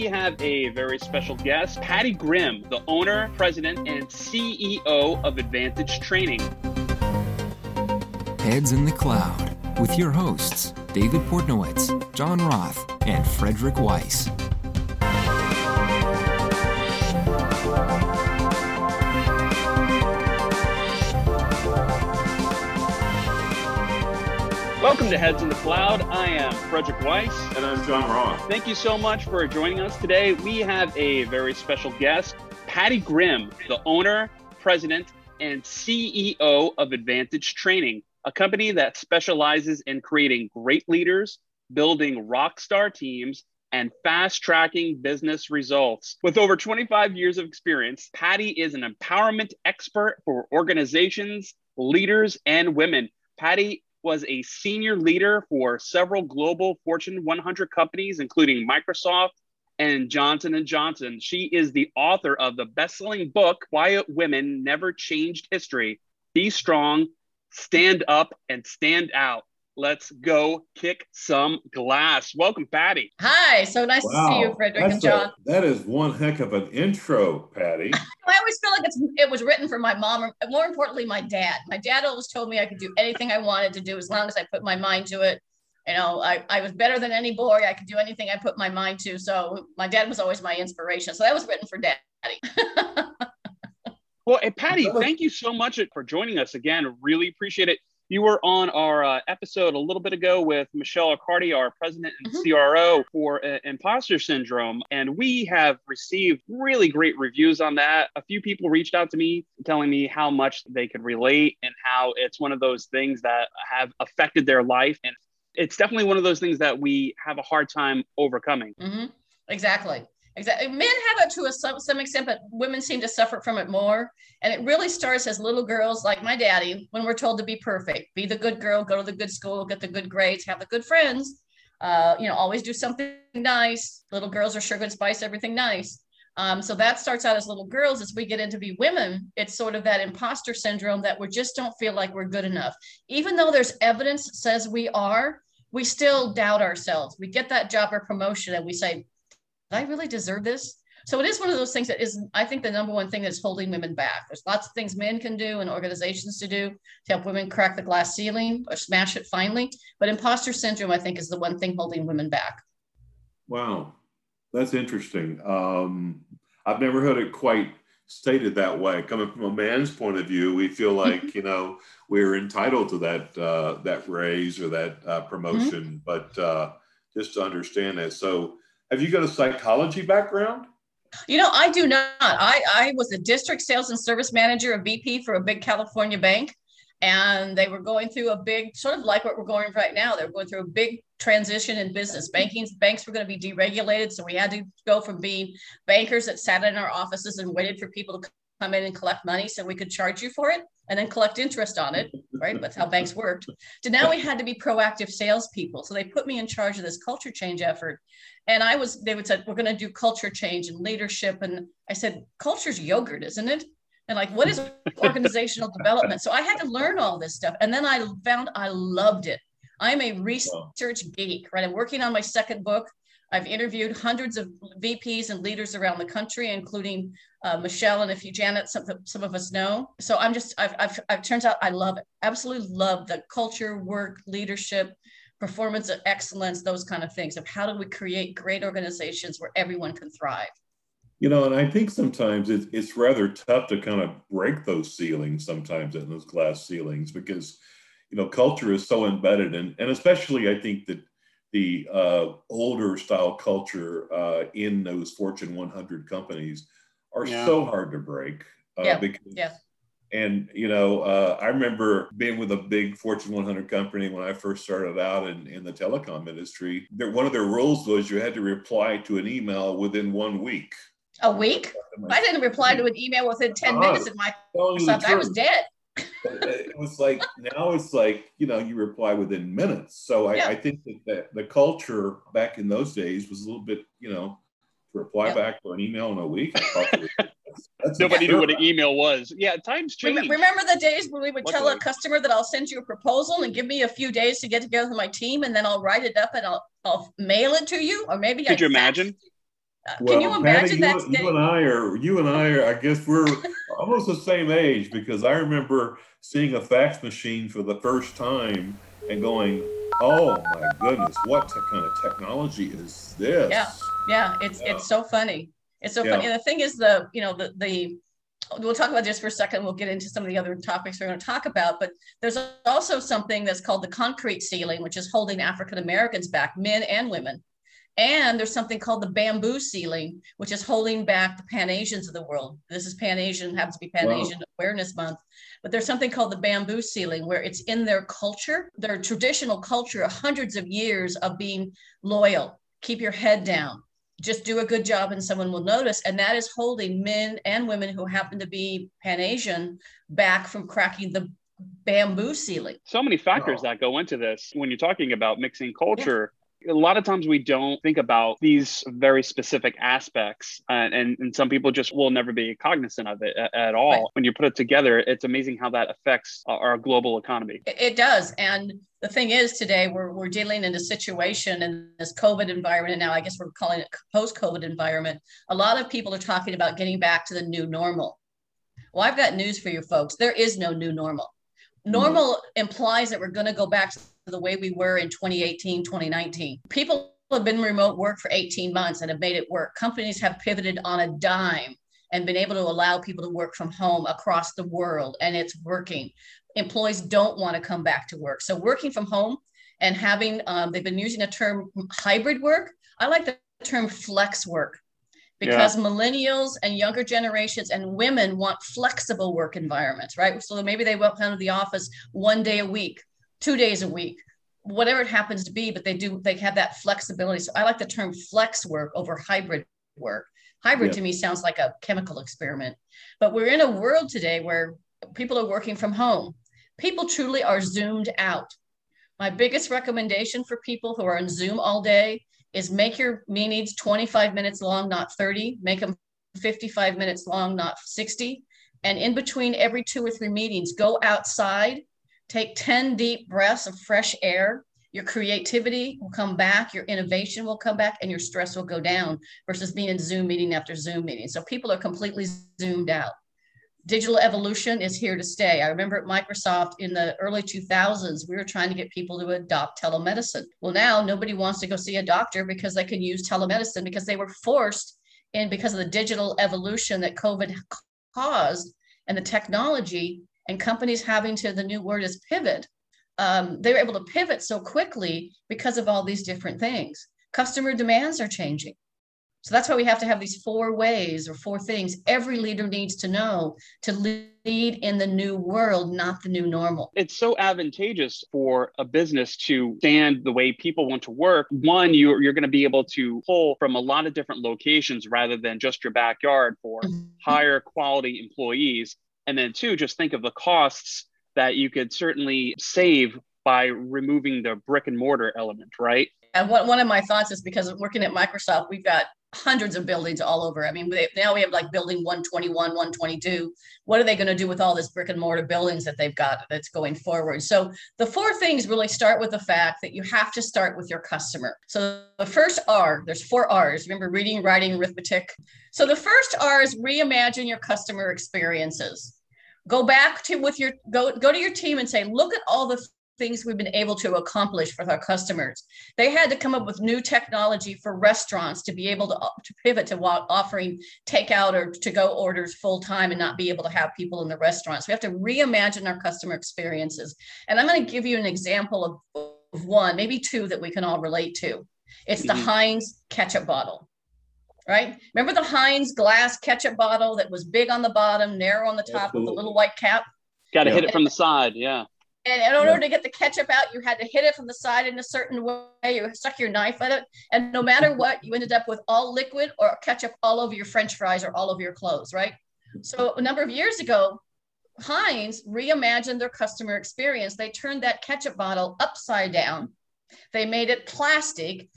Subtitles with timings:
[0.00, 6.00] we have a very special guest, Patty Grimm, the owner, president, and CEO of Advantage
[6.00, 6.40] Training.
[8.38, 14.30] Heads in the Cloud with your hosts, David Portnowitz, John Roth, and Frederick Weiss.
[24.90, 26.02] Welcome to Heads in the Cloud.
[26.10, 27.32] I am Frederick Weiss.
[27.54, 28.40] And I'm John Roth.
[28.48, 30.32] Thank you so much for joining us today.
[30.32, 32.34] We have a very special guest,
[32.66, 35.06] Patty Grimm, the owner, president,
[35.38, 41.38] and CEO of Advantage Training, a company that specializes in creating great leaders,
[41.72, 46.16] building rock star teams, and fast tracking business results.
[46.24, 52.74] With over 25 years of experience, Patty is an empowerment expert for organizations, leaders, and
[52.74, 53.08] women.
[53.38, 59.30] Patty was a senior leader for several global Fortune 100 companies, including Microsoft
[59.78, 61.18] and Johnson & Johnson.
[61.20, 66.00] She is the author of the best-selling book, Quiet Women Never Changed History.
[66.34, 67.08] Be strong,
[67.50, 69.44] stand up, and stand out.
[69.80, 72.34] Let's go kick some glass.
[72.36, 73.10] Welcome, Patty.
[73.18, 74.28] Hi, so nice wow.
[74.28, 75.28] to see you, Frederick and John.
[75.28, 77.90] A, that is one heck of an intro, Patty.
[78.26, 81.22] I always feel like it's it was written for my mom, or more importantly, my
[81.22, 81.54] dad.
[81.66, 84.28] My dad always told me I could do anything I wanted to do as long
[84.28, 85.40] as I put my mind to it.
[85.88, 87.60] You know, I, I was better than any boy.
[87.66, 89.18] I could do anything I put my mind to.
[89.18, 91.14] So my dad was always my inspiration.
[91.14, 91.96] So that was written for daddy.
[94.26, 96.98] well, hey, Patty, thank you so much for joining us again.
[97.00, 97.78] Really appreciate it.
[98.10, 102.12] You were on our uh, episode a little bit ago with Michelle Accardi, our president
[102.24, 102.50] and mm-hmm.
[102.50, 104.82] CRO for uh, imposter syndrome.
[104.90, 108.08] And we have received really great reviews on that.
[108.16, 111.72] A few people reached out to me telling me how much they could relate and
[111.84, 114.98] how it's one of those things that have affected their life.
[115.04, 115.14] And
[115.54, 118.74] it's definitely one of those things that we have a hard time overcoming.
[118.80, 119.04] Mm-hmm.
[119.48, 120.04] Exactly.
[120.36, 120.68] Exactly.
[120.68, 123.68] Men have it to a, some, some extent, but women seem to suffer from it
[123.68, 124.10] more.
[124.42, 127.56] And it really starts as little girls like my daddy when we're told to be
[127.56, 130.60] perfect, be the good girl, go to the good school, get the good grades, have
[130.60, 131.42] the good friends,
[131.80, 134.04] uh, you know, always do something nice.
[134.12, 136.00] Little girls are sugar and spice, everything nice.
[136.36, 138.00] Um, so that starts out as little girls.
[138.00, 141.56] As we get into be women, it's sort of that imposter syndrome that we just
[141.56, 142.74] don't feel like we're good enough.
[143.08, 145.40] Even though there's evidence says we are,
[145.72, 147.16] we still doubt ourselves.
[147.18, 149.04] We get that job or promotion and we say,
[149.70, 150.76] I really deserve this?
[151.06, 153.22] So it is one of those things that is, I think, the number one thing
[153.22, 154.28] that's holding women back.
[154.28, 157.76] There's lots of things men can do and organizations to do to help women crack
[157.76, 159.70] the glass ceiling or smash it finally.
[159.98, 162.60] But imposter syndrome, I think, is the one thing holding women back.
[163.48, 163.94] Wow,
[164.52, 165.40] that's interesting.
[165.44, 166.24] Um,
[166.66, 167.72] I've never heard it quite
[168.06, 169.02] stated that way.
[169.02, 171.26] Coming from a man's point of view, we feel mm-hmm.
[171.26, 175.96] like you know we're entitled to that uh, that raise or that uh, promotion, mm-hmm.
[176.04, 176.72] but uh,
[177.16, 178.12] just to understand that.
[178.12, 178.58] So
[178.90, 180.66] have you got a psychology background?
[181.26, 182.10] You know, I do not.
[182.20, 186.18] I, I was a district sales and service manager, a VP for a big California
[186.18, 186.54] bank.
[187.02, 190.16] And they were going through a big, sort of like what we're going right now.
[190.16, 192.28] They're going through a big transition in business.
[192.28, 194.12] Banking banks were going to be deregulated.
[194.12, 195.54] So we had to go from being
[195.86, 198.28] bankers that sat in our offices and waited for people to
[198.60, 201.38] come in and collect money so we could charge you for it and then collect
[201.38, 202.60] interest on it, right?
[202.60, 203.46] That's how banks worked.
[203.84, 205.84] To now we had to be proactive salespeople.
[205.84, 208.00] So they put me in charge of this culture change effort.
[208.48, 211.42] And I was, they would say, we're going to do culture change and leadership.
[211.42, 213.64] And I said, culture's yogurt, isn't it?
[214.08, 214.60] And like, what is
[214.98, 216.22] organizational development?
[216.22, 217.54] So I had to learn all this stuff.
[217.60, 219.38] And then I found I loved it.
[219.78, 221.64] I'm a research geek, right?
[221.64, 222.90] I'm working on my second book.
[223.32, 224.48] I've interviewed hundreds of
[224.82, 227.12] VPs and leaders around the country, including
[227.44, 229.90] uh, Michelle and a few Janet, some, some of us know.
[230.00, 232.04] So I'm just, I've, I've, I've, turns out I love it.
[232.22, 234.92] Absolutely love the culture, work, leadership,
[235.38, 239.52] performance of excellence, those kind of things of how do we create great organizations where
[239.54, 240.48] everyone can thrive.
[241.20, 244.96] You know, and I think sometimes it's, it's rather tough to kind of break those
[244.96, 247.58] ceilings sometimes in those glass ceilings because,
[248.10, 251.00] you know, culture is so embedded and, and especially I think that
[251.52, 256.66] the uh, older style culture uh, in those Fortune 100 companies
[257.14, 257.44] are yeah.
[257.44, 258.44] so hard to break.
[258.78, 258.98] Uh, yeah.
[258.98, 259.52] Because, yeah.
[260.12, 264.32] And, you know, uh, I remember being with a big Fortune 100 company when I
[264.32, 266.88] first started out in, in the telecom industry.
[266.96, 270.74] one of their rules was you had to reply to an email within one week.
[271.22, 271.72] A week?
[272.08, 274.88] I didn't reply to an email within 10 uh, minutes in my phone.
[274.88, 275.66] I was dead
[276.24, 279.96] it was like now it's like you know you reply within minutes.
[279.96, 280.48] So I, yeah.
[280.48, 284.12] I think that the, the, culture back in those days was a little bit you
[284.12, 284.38] know
[284.92, 285.34] to reply yeah.
[285.34, 286.58] back to an email in a week
[287.98, 289.32] nobody knew what an email was.
[289.36, 290.28] Yeah times change.
[290.28, 293.42] remember the days when we would tell a customer that i'll send you a proposal
[293.42, 295.82] and give me a few days to get together with my team and then i'll
[295.82, 298.06] write it up and i'll, I'll mail it to you?
[298.08, 299.16] Or maybe could I you imagine?
[299.88, 301.10] Uh, well, can you imagine Patty, that?
[301.10, 303.26] You, you, and I are, you and I are, I guess we're
[303.80, 308.78] almost the same age because I remember seeing a fax machine for the first time
[309.08, 309.62] and going,
[310.00, 313.50] oh my goodness, what kind of technology is this?
[313.50, 313.70] Yeah,
[314.08, 314.74] yeah, it's yeah.
[314.74, 315.50] it's so funny.
[315.80, 316.12] It's so yeah.
[316.12, 316.26] funny.
[316.26, 317.98] And the thing is, the you know the the
[318.58, 319.64] we'll talk about this for a second.
[319.64, 321.80] We'll get into some of the other topics we're going to talk about.
[321.80, 326.56] But there's also something that's called the concrete ceiling, which is holding African Americans back,
[326.56, 327.42] men and women.
[328.00, 332.14] And there's something called the bamboo ceiling, which is holding back the Pan Asians of
[332.14, 332.58] the world.
[332.70, 334.44] This is Pan Asian, happens to be Pan Asian wow.
[334.58, 335.18] Awareness Month.
[335.62, 340.08] But there's something called the bamboo ceiling, where it's in their culture, their traditional culture,
[340.08, 343.82] hundreds of years of being loyal, keep your head down,
[344.22, 346.00] just do a good job and someone will notice.
[346.06, 350.66] And that is holding men and women who happen to be Pan Asian back from
[350.66, 351.30] cracking the
[351.84, 352.76] bamboo ceiling.
[352.86, 356.32] So many factors that go into this when you're talking about mixing culture.
[356.32, 356.36] Yeah
[356.68, 361.34] a lot of times we don't think about these very specific aspects and, and, and
[361.34, 364.04] some people just will never be cognizant of it at, at all right.
[364.12, 368.32] when you put it together it's amazing how that affects our global economy it does
[368.38, 372.92] and the thing is today we're, we're dealing in a situation in this covid environment
[372.92, 376.54] and now i guess we're calling it post-covid environment a lot of people are talking
[376.54, 378.18] about getting back to the new normal
[378.92, 381.92] well i've got news for you folks there is no new normal mm-hmm.
[381.92, 382.60] normal mm-hmm.
[382.60, 386.60] implies that we're going to go back to the way we were in 2018, 2019.
[386.68, 389.74] People have been remote work for 18 months and have made it work.
[389.74, 391.74] Companies have pivoted on a dime
[392.12, 395.56] and been able to allow people to work from home across the world, and it's
[395.62, 396.10] working.
[396.56, 398.40] Employees don't want to come back to work.
[398.40, 399.36] So, working from home
[399.80, 402.72] and having, um, they've been using a term hybrid work.
[402.98, 404.80] I like the term flex work
[405.38, 405.82] because yeah.
[405.82, 410.42] millennials and younger generations and women want flexible work environments, right?
[410.42, 413.00] So maybe they won't come to the office one day a week
[413.40, 414.18] two days a week,
[414.62, 417.40] whatever it happens to be, but they do, they have that flexibility.
[417.40, 419.64] So I like the term flex work over hybrid
[419.96, 420.26] work.
[420.62, 420.96] Hybrid yeah.
[420.96, 422.76] to me sounds like a chemical experiment,
[423.18, 424.74] but we're in a world today where
[425.14, 426.34] people are working from home.
[426.78, 428.50] People truly are zoomed out.
[429.18, 433.76] My biggest recommendation for people who are on Zoom all day is make your meetings
[433.76, 435.58] 25 minutes long, not 30.
[435.62, 435.96] Make them
[436.36, 438.42] 55 minutes long, not 60.
[438.82, 441.82] And in between every two or three meetings, go outside
[442.30, 444.64] Take 10 deep breaths of fresh air.
[444.92, 448.80] Your creativity will come back, your innovation will come back, and your stress will go
[448.80, 451.26] down versus being in Zoom meeting after Zoom meeting.
[451.26, 452.26] So people are completely
[452.60, 453.10] zoomed out.
[453.86, 455.60] Digital evolution is here to stay.
[455.60, 459.28] I remember at Microsoft in the early 2000s, we were trying to get people to
[459.30, 460.44] adopt telemedicine.
[460.60, 464.06] Well, now nobody wants to go see a doctor because they can use telemedicine because
[464.06, 464.98] they were forced
[465.32, 467.56] in because of the digital evolution that COVID
[468.14, 468.72] caused
[469.08, 472.66] and the technology and companies having to the new word is pivot
[473.18, 477.72] um, they were able to pivot so quickly because of all these different things customer
[477.72, 478.74] demands are changing
[479.42, 482.66] so that's why we have to have these four ways or four things every leader
[482.66, 486.92] needs to know to lead in the new world, not the new normal.
[486.94, 491.46] It's so advantageous for a business to stand the way people want to work.
[491.50, 495.08] One, you're, you're going to be able to pull from a lot of different locations
[495.08, 497.06] rather than just your backyard for mm-hmm.
[497.24, 498.96] higher quality employees.
[499.30, 501.04] And then two, just think of the costs
[501.36, 506.08] that you could certainly save by removing the brick and mortar element, right?
[506.34, 509.76] And one, one of my thoughts is because of working at Microsoft, we've got hundreds
[509.76, 510.66] of buildings all over.
[510.66, 513.54] I mean, they, now we have like building 121, 122.
[513.84, 516.14] What are they going to do with all this brick and mortar buildings that they've
[516.16, 517.40] got that's going forward?
[517.40, 520.90] So the four things really start with the fact that you have to start with
[520.90, 521.56] your customer.
[521.68, 523.86] So the first R, there's four R's.
[523.86, 525.32] Remember reading, writing, arithmetic.
[525.70, 529.19] So the first R is reimagine your customer experiences.
[529.70, 532.66] Go back to with your go go to your team and say, look at all
[532.66, 532.84] the
[533.20, 535.62] things we've been able to accomplish with our customers.
[535.98, 539.54] They had to come up with new technology for restaurants to be able to, to
[539.62, 543.70] pivot to offering takeout or to go orders full time and not be able to
[543.70, 544.88] have people in the restaurants.
[544.88, 547.14] We have to reimagine our customer experiences.
[547.46, 550.70] And I'm going to give you an example of, of one, maybe two that we
[550.70, 551.66] can all relate to.
[552.06, 552.42] It's the mm-hmm.
[552.42, 553.89] Heinz ketchup bottle
[554.68, 554.96] right?
[555.14, 558.82] Remember the Heinz glass ketchup bottle that was big on the bottom, narrow on the
[558.82, 559.22] top Absolutely.
[559.22, 560.04] with a little white cap?
[560.52, 560.76] Got to yeah.
[560.76, 561.84] hit it from the side, yeah.
[562.26, 562.80] And in order yeah.
[562.80, 565.02] to get the ketchup out, you had to hit it from the side in a
[565.02, 565.64] certain way.
[565.84, 567.04] You stuck your knife at it.
[567.32, 570.66] And no matter what, you ended up with all liquid or ketchup all over your
[570.66, 572.34] French fries or all over your clothes, right?
[572.82, 574.20] So a number of years ago,
[574.80, 577.36] Heinz reimagined their customer experience.
[577.36, 579.70] They turned that ketchup bottle upside down.
[580.32, 581.68] They made it plastic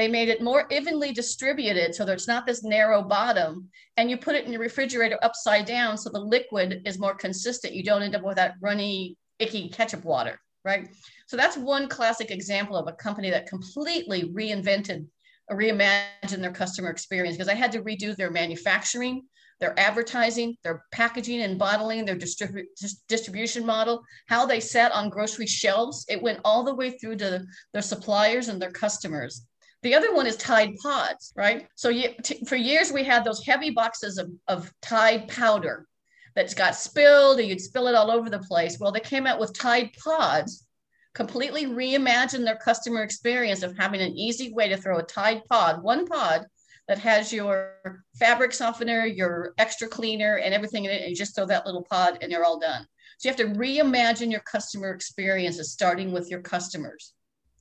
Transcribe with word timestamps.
they 0.00 0.08
made 0.08 0.30
it 0.30 0.42
more 0.42 0.66
evenly 0.70 1.12
distributed 1.12 1.94
so 1.94 2.04
there's 2.04 2.26
not 2.26 2.46
this 2.46 2.64
narrow 2.64 3.02
bottom. 3.02 3.68
And 3.98 4.08
you 4.08 4.16
put 4.16 4.34
it 4.34 4.46
in 4.46 4.52
your 4.52 4.62
refrigerator 4.62 5.18
upside 5.22 5.66
down 5.66 5.98
so 5.98 6.08
the 6.08 6.18
liquid 6.18 6.82
is 6.86 6.98
more 6.98 7.14
consistent. 7.14 7.74
You 7.74 7.84
don't 7.84 8.02
end 8.02 8.16
up 8.16 8.22
with 8.22 8.36
that 8.36 8.54
runny, 8.62 9.16
icky 9.38 9.68
ketchup 9.68 10.04
water, 10.04 10.40
right? 10.64 10.88
So 11.26 11.36
that's 11.36 11.56
one 11.56 11.86
classic 11.86 12.30
example 12.30 12.76
of 12.76 12.88
a 12.88 12.92
company 12.92 13.30
that 13.30 13.46
completely 13.46 14.32
reinvented 14.32 15.06
reimagine 15.50 16.40
their 16.40 16.52
customer 16.52 16.90
experience 16.90 17.36
because 17.36 17.48
I 17.48 17.54
had 17.54 17.72
to 17.72 17.82
redo 17.82 18.16
their 18.16 18.30
manufacturing, 18.30 19.24
their 19.58 19.78
advertising, 19.78 20.56
their 20.62 20.84
packaging 20.92 21.42
and 21.42 21.58
bottling, 21.58 22.04
their 22.04 22.16
distribu- 22.16 22.64
distribution 23.08 23.66
model, 23.66 24.02
how 24.28 24.46
they 24.46 24.60
sat 24.60 24.92
on 24.92 25.10
grocery 25.10 25.46
shelves. 25.46 26.06
It 26.08 26.22
went 26.22 26.40
all 26.44 26.62
the 26.62 26.74
way 26.74 26.92
through 26.92 27.16
to 27.16 27.44
their 27.72 27.82
suppliers 27.82 28.48
and 28.48 28.62
their 28.62 28.70
customers. 28.70 29.46
The 29.82 29.94
other 29.94 30.14
one 30.14 30.26
is 30.26 30.36
Tide 30.36 30.76
Pods, 30.82 31.32
right? 31.36 31.66
So 31.74 31.88
you, 31.88 32.10
t- 32.22 32.44
for 32.44 32.56
years 32.56 32.92
we 32.92 33.02
had 33.02 33.24
those 33.24 33.44
heavy 33.44 33.70
boxes 33.70 34.18
of, 34.18 34.30
of 34.46 34.72
Tide 34.82 35.28
powder 35.28 35.86
that's 36.34 36.54
got 36.54 36.74
spilled 36.74 37.40
and 37.40 37.48
you'd 37.48 37.60
spill 37.60 37.88
it 37.88 37.94
all 37.94 38.10
over 38.10 38.28
the 38.28 38.40
place. 38.40 38.78
Well, 38.78 38.92
they 38.92 39.00
came 39.00 39.26
out 39.26 39.40
with 39.40 39.58
Tide 39.58 39.90
Pods, 40.04 40.66
completely 41.14 41.66
reimagined 41.66 42.44
their 42.44 42.56
customer 42.56 43.02
experience 43.02 43.62
of 43.62 43.76
having 43.76 44.02
an 44.02 44.16
easy 44.16 44.52
way 44.52 44.68
to 44.68 44.76
throw 44.76 44.98
a 44.98 45.02
Tide 45.02 45.42
Pod, 45.48 45.82
one 45.82 46.06
pod 46.06 46.46
that 46.86 46.98
has 46.98 47.32
your 47.32 48.02
fabric 48.18 48.52
softener, 48.52 49.06
your 49.06 49.54
extra 49.58 49.88
cleaner, 49.88 50.36
and 50.36 50.52
everything 50.52 50.84
in 50.84 50.90
it, 50.90 51.02
and 51.02 51.10
you 51.10 51.16
just 51.16 51.34
throw 51.34 51.46
that 51.46 51.64
little 51.64 51.86
pod 51.88 52.18
and 52.20 52.30
you're 52.30 52.44
all 52.44 52.58
done. 52.58 52.86
So 53.18 53.28
you 53.28 53.34
have 53.34 53.54
to 53.54 53.58
reimagine 53.58 54.30
your 54.30 54.40
customer 54.40 54.92
experiences, 54.92 55.72
starting 55.72 56.10
with 56.10 56.30
your 56.30 56.40
customers. 56.40 57.14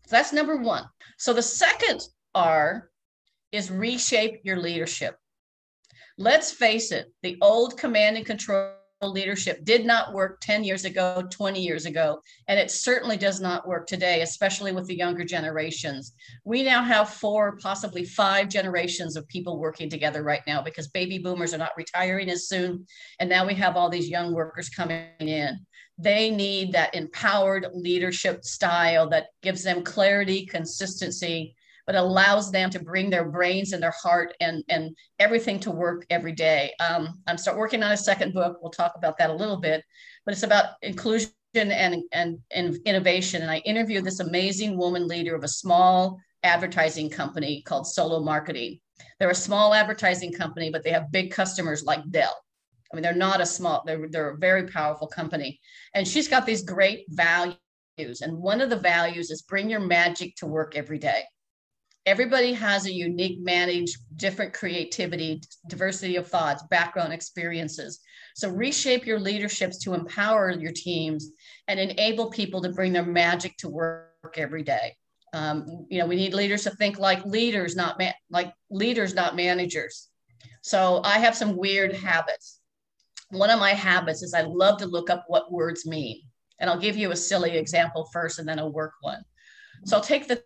So 0.09 0.15
that's 0.15 0.33
number 0.33 0.57
one. 0.57 0.85
So 1.19 1.33
the 1.33 1.43
second 1.43 2.01
R 2.33 2.89
is 3.51 3.69
reshape 3.69 4.41
your 4.43 4.57
leadership. 4.57 5.15
Let's 6.17 6.51
face 6.51 6.91
it, 6.91 7.13
the 7.21 7.37
old 7.43 7.77
command 7.77 8.17
and 8.17 8.25
control 8.25 8.73
leadership 9.07 9.63
did 9.63 9.85
not 9.85 10.13
work 10.13 10.41
10 10.41 10.63
years 10.63 10.83
ago, 10.83 11.23
20 11.31 11.61
years 11.61 11.85
ago, 11.85 12.21
and 12.47 12.59
it 12.59 12.69
certainly 12.69 13.15
does 13.15 13.39
not 13.39 13.67
work 13.67 13.87
today, 13.87 14.21
especially 14.21 14.71
with 14.71 14.87
the 14.87 14.97
younger 14.97 15.23
generations. 15.23 16.13
We 16.43 16.63
now 16.63 16.83
have 16.83 17.09
four, 17.09 17.57
possibly 17.57 18.03
five 18.03 18.49
generations 18.49 19.15
of 19.15 19.27
people 19.27 19.57
working 19.57 19.89
together 19.89 20.23
right 20.23 20.41
now 20.45 20.61
because 20.61 20.89
baby 20.89 21.17
boomers 21.17 21.53
are 21.53 21.59
not 21.59 21.77
retiring 21.77 22.29
as 22.29 22.47
soon. 22.47 22.85
And 23.19 23.29
now 23.29 23.47
we 23.47 23.53
have 23.55 23.77
all 23.77 23.89
these 23.89 24.09
young 24.09 24.33
workers 24.33 24.69
coming 24.69 25.07
in. 25.19 25.65
They 25.97 26.29
need 26.29 26.73
that 26.73 26.95
empowered 26.95 27.67
leadership 27.73 28.43
style 28.43 29.09
that 29.09 29.27
gives 29.41 29.63
them 29.63 29.83
clarity, 29.83 30.45
consistency, 30.45 31.55
but 31.89 31.95
allows 31.95 32.51
them 32.51 32.69
to 32.69 32.77
bring 32.77 33.09
their 33.09 33.25
brains 33.25 33.73
and 33.73 33.81
their 33.81 33.95
heart 33.99 34.35
and, 34.41 34.63
and 34.69 34.95
everything 35.17 35.59
to 35.59 35.71
work 35.71 36.05
every 36.11 36.31
day. 36.31 36.71
Um, 36.79 37.19
I'm 37.25 37.35
start 37.35 37.57
working 37.57 37.81
on 37.81 37.91
a 37.91 37.97
second 37.97 38.31
book. 38.31 38.59
We'll 38.61 38.69
talk 38.69 38.93
about 38.95 39.17
that 39.17 39.31
a 39.31 39.33
little 39.33 39.57
bit, 39.57 39.83
but 40.23 40.35
it's 40.35 40.43
about 40.43 40.73
inclusion 40.83 41.31
and, 41.55 42.03
and, 42.11 42.37
and 42.51 42.77
innovation. 42.85 43.41
And 43.41 43.49
I 43.49 43.57
interviewed 43.65 44.03
this 44.03 44.19
amazing 44.19 44.77
woman 44.77 45.07
leader 45.07 45.33
of 45.33 45.43
a 45.43 45.47
small 45.47 46.19
advertising 46.43 47.09
company 47.09 47.63
called 47.63 47.87
Solo 47.87 48.19
Marketing. 48.19 48.79
They're 49.19 49.31
a 49.31 49.35
small 49.35 49.73
advertising 49.73 50.31
company, 50.31 50.69
but 50.69 50.83
they 50.83 50.91
have 50.91 51.11
big 51.11 51.31
customers 51.31 51.83
like 51.83 52.07
Dell. 52.11 52.39
I 52.93 52.97
mean, 52.97 53.01
they're 53.01 53.15
not 53.15 53.41
a 53.41 53.47
small, 53.47 53.81
they're, 53.87 54.07
they're 54.11 54.35
a 54.35 54.37
very 54.37 54.67
powerful 54.67 55.07
company. 55.07 55.59
And 55.95 56.07
she's 56.07 56.27
got 56.27 56.45
these 56.45 56.61
great 56.61 57.05
values. 57.09 57.57
And 57.97 58.37
one 58.37 58.61
of 58.61 58.69
the 58.69 58.75
values 58.75 59.31
is 59.31 59.41
bring 59.41 59.71
your 59.71 59.79
magic 59.79 60.35
to 60.35 60.45
work 60.45 60.75
every 60.75 60.99
day 60.99 61.23
everybody 62.09 62.53
has 62.53 62.87
a 62.87 62.91
unique 62.91 63.39
manage 63.39 63.95
different 64.15 64.51
creativity 64.51 65.39
diversity 65.67 66.15
of 66.15 66.27
thoughts 66.27 66.63
background 66.71 67.13
experiences. 67.13 67.99
So 68.35 68.49
reshape 68.49 69.05
your 69.05 69.19
leaderships 69.19 69.77
to 69.83 69.93
empower 69.93 70.49
your 70.49 70.71
teams 70.71 71.29
and 71.67 71.79
enable 71.79 72.31
people 72.31 72.63
to 72.63 72.69
bring 72.69 72.93
their 72.93 73.05
magic 73.05 73.57
to 73.57 73.69
work 73.69 74.37
every 74.37 74.63
day. 74.63 74.95
Um, 75.33 75.85
you 75.91 75.99
know 75.99 76.07
we 76.07 76.15
need 76.15 76.33
leaders 76.33 76.63
to 76.63 76.71
think 76.71 76.97
like 76.97 77.23
leaders 77.25 77.75
not 77.75 77.99
man- 77.99 78.15
like 78.31 78.51
leaders 78.71 79.13
not 79.13 79.35
managers. 79.35 80.09
So 80.63 81.01
i 81.03 81.19
have 81.19 81.35
some 81.35 81.55
weird 81.57 81.93
habits. 81.93 82.59
One 83.29 83.51
of 83.51 83.59
my 83.59 83.73
habits 83.73 84.23
is 84.23 84.33
i 84.33 84.41
love 84.41 84.79
to 84.79 84.87
look 84.87 85.11
up 85.11 85.25
what 85.27 85.51
words 85.51 85.85
mean. 85.85 86.23
And 86.57 86.71
i'll 86.71 86.85
give 86.87 86.97
you 86.97 87.11
a 87.11 87.15
silly 87.15 87.55
example 87.55 88.09
first 88.11 88.39
and 88.39 88.49
then 88.49 88.57
a 88.57 88.67
work 88.67 88.93
one. 89.01 89.21
So 89.85 89.97
i'll 89.97 90.09
take 90.13 90.27
the 90.27 90.41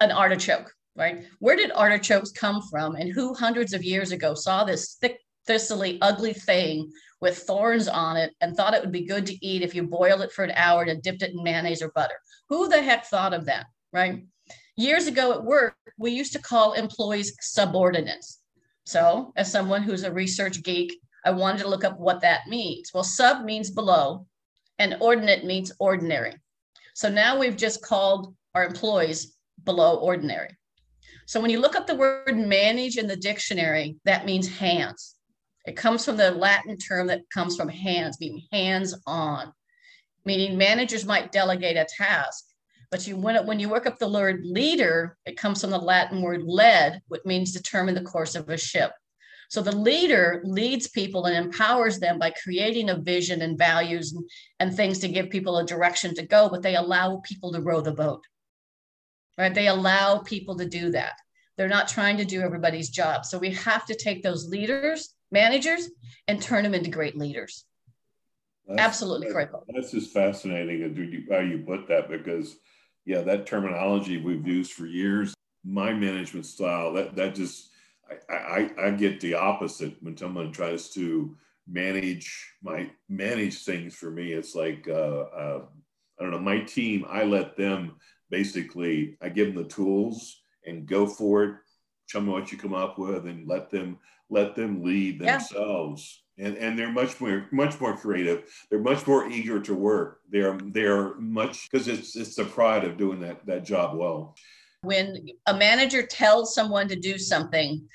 an 0.00 0.12
artichoke 0.12 0.72
right? 0.98 1.24
Where 1.38 1.56
did 1.56 1.70
artichokes 1.72 2.32
come 2.32 2.60
from 2.70 2.96
and 2.96 3.10
who 3.10 3.32
hundreds 3.32 3.72
of 3.72 3.84
years 3.84 4.12
ago 4.12 4.34
saw 4.34 4.64
this 4.64 4.96
thick, 5.00 5.20
thistly, 5.46 5.98
ugly 6.02 6.34
thing 6.34 6.90
with 7.20 7.38
thorns 7.38 7.88
on 7.88 8.16
it 8.16 8.34
and 8.40 8.56
thought 8.56 8.74
it 8.74 8.80
would 8.80 8.92
be 8.92 9.06
good 9.06 9.24
to 9.26 9.46
eat 9.46 9.62
if 9.62 9.74
you 9.74 9.84
boiled 9.84 10.20
it 10.20 10.32
for 10.32 10.44
an 10.44 10.52
hour 10.56 10.82
and 10.82 11.02
dipped 11.02 11.22
it 11.22 11.32
in 11.32 11.42
mayonnaise 11.42 11.80
or 11.80 11.92
butter? 11.94 12.16
Who 12.48 12.68
the 12.68 12.82
heck 12.82 13.06
thought 13.06 13.32
of 13.32 13.44
that, 13.46 13.66
right? 13.92 14.24
Years 14.76 15.06
ago 15.06 15.32
at 15.32 15.44
work, 15.44 15.76
we 15.98 16.10
used 16.10 16.32
to 16.34 16.42
call 16.42 16.72
employees 16.72 17.34
subordinates. 17.40 18.40
So, 18.84 19.32
as 19.36 19.50
someone 19.50 19.82
who's 19.82 20.04
a 20.04 20.12
research 20.12 20.62
geek, 20.62 20.98
I 21.24 21.30
wanted 21.30 21.62
to 21.62 21.68
look 21.68 21.84
up 21.84 21.98
what 21.98 22.22
that 22.22 22.46
means. 22.48 22.90
Well, 22.94 23.04
sub 23.04 23.44
means 23.44 23.70
below, 23.70 24.26
and 24.78 24.96
ordinate 25.00 25.44
means 25.44 25.72
ordinary. 25.78 26.34
So 26.94 27.10
now 27.10 27.38
we've 27.38 27.56
just 27.56 27.82
called 27.82 28.34
our 28.54 28.64
employees 28.64 29.36
below 29.64 29.96
ordinary. 29.96 30.56
So 31.28 31.42
when 31.42 31.50
you 31.50 31.60
look 31.60 31.76
up 31.76 31.86
the 31.86 31.94
word 31.94 32.38
manage 32.38 32.96
in 32.96 33.06
the 33.06 33.14
dictionary, 33.14 33.96
that 34.06 34.24
means 34.24 34.48
hands. 34.48 35.14
It 35.66 35.76
comes 35.76 36.02
from 36.02 36.16
the 36.16 36.30
Latin 36.30 36.78
term 36.78 37.08
that 37.08 37.28
comes 37.28 37.54
from 37.54 37.68
hands, 37.68 38.16
meaning 38.18 38.44
hands 38.50 38.94
on, 39.06 39.52
meaning 40.24 40.56
managers 40.56 41.04
might 41.04 41.30
delegate 41.30 41.76
a 41.76 41.84
task. 41.84 42.46
But 42.90 43.06
you 43.06 43.18
when, 43.18 43.46
when 43.46 43.60
you 43.60 43.68
work 43.68 43.84
up 43.84 43.98
the 43.98 44.10
word 44.10 44.40
leader, 44.42 45.18
it 45.26 45.36
comes 45.36 45.60
from 45.60 45.68
the 45.68 45.78
Latin 45.78 46.22
word 46.22 46.44
led, 46.44 47.02
which 47.08 47.26
means 47.26 47.52
determine 47.52 47.94
the 47.94 48.00
course 48.00 48.34
of 48.34 48.48
a 48.48 48.56
ship. 48.56 48.92
So 49.50 49.60
the 49.60 49.76
leader 49.76 50.40
leads 50.46 50.88
people 50.88 51.26
and 51.26 51.36
empowers 51.36 51.98
them 51.98 52.18
by 52.18 52.30
creating 52.42 52.88
a 52.88 52.96
vision 52.96 53.42
and 53.42 53.58
values 53.58 54.14
and, 54.14 54.24
and 54.60 54.74
things 54.74 54.98
to 55.00 55.08
give 55.08 55.28
people 55.28 55.58
a 55.58 55.66
direction 55.66 56.14
to 56.14 56.26
go, 56.26 56.48
but 56.48 56.62
they 56.62 56.76
allow 56.76 57.20
people 57.22 57.52
to 57.52 57.60
row 57.60 57.82
the 57.82 57.92
boat 57.92 58.24
right? 59.38 59.54
They 59.54 59.68
allow 59.68 60.18
people 60.18 60.56
to 60.56 60.66
do 60.66 60.90
that. 60.90 61.12
They're 61.56 61.68
not 61.68 61.88
trying 61.88 62.16
to 62.18 62.24
do 62.24 62.40
everybody's 62.40 62.90
job. 62.90 63.24
So 63.24 63.38
we 63.38 63.50
have 63.52 63.86
to 63.86 63.94
take 63.94 64.22
those 64.22 64.48
leaders, 64.48 65.14
managers, 65.30 65.88
and 66.26 66.42
turn 66.42 66.64
them 66.64 66.74
into 66.74 66.90
great 66.90 67.16
leaders. 67.16 67.64
That's, 68.66 68.80
Absolutely 68.80 69.32
critical. 69.32 69.64
That's 69.68 69.92
just 69.92 70.12
fascinating 70.12 71.26
how 71.30 71.38
you 71.38 71.58
put 71.66 71.88
that 71.88 72.10
because, 72.10 72.56
yeah, 73.06 73.22
that 73.22 73.46
terminology 73.46 74.18
we've 74.18 74.46
used 74.46 74.72
for 74.72 74.86
years. 74.86 75.34
My 75.64 75.92
management 75.92 76.46
style, 76.46 76.92
that 76.92 77.16
that 77.16 77.34
just, 77.34 77.70
I, 78.28 78.34
I, 78.34 78.70
I 78.86 78.90
get 78.90 79.20
the 79.20 79.34
opposite 79.34 79.96
when 80.00 80.16
someone 80.16 80.52
tries 80.52 80.90
to 80.90 81.36
manage 81.66 82.54
my 82.62 82.90
manage 83.08 83.64
things 83.64 83.94
for 83.94 84.10
me. 84.10 84.32
It's 84.32 84.54
like, 84.54 84.86
uh, 84.88 84.92
uh, 84.92 85.64
I 86.18 86.22
don't 86.22 86.30
know, 86.30 86.38
my 86.38 86.60
team. 86.60 87.04
I 87.08 87.24
let 87.24 87.56
them 87.56 87.96
basically 88.30 89.16
I 89.20 89.28
give 89.28 89.54
them 89.54 89.62
the 89.62 89.68
tools 89.68 90.42
and 90.66 90.86
go 90.86 91.06
for 91.06 91.44
it. 91.44 91.54
Show 92.06 92.20
me 92.20 92.32
what 92.32 92.50
you 92.50 92.58
come 92.58 92.74
up 92.74 92.98
with 92.98 93.26
and 93.26 93.46
let 93.46 93.70
them 93.70 93.98
let 94.30 94.54
them 94.54 94.82
lead 94.82 95.20
themselves. 95.20 96.22
Yeah. 96.36 96.46
And, 96.46 96.56
and 96.56 96.78
they're 96.78 96.92
much 96.92 97.20
more 97.20 97.46
much 97.50 97.80
more 97.80 97.96
creative. 97.96 98.44
They're 98.70 98.78
much 98.78 99.06
more 99.06 99.28
eager 99.28 99.60
to 99.60 99.74
work. 99.74 100.20
They're 100.30 100.58
they're 100.66 101.14
much 101.16 101.68
because 101.70 101.88
it's 101.88 102.16
it's 102.16 102.36
the 102.36 102.44
pride 102.44 102.84
of 102.84 102.96
doing 102.96 103.20
that 103.20 103.44
that 103.46 103.64
job 103.64 103.96
well. 103.96 104.36
When 104.82 105.26
a 105.46 105.56
manager 105.56 106.06
tells 106.06 106.54
someone 106.54 106.86
to 106.88 106.96
do 106.96 107.18
something, 107.18 107.88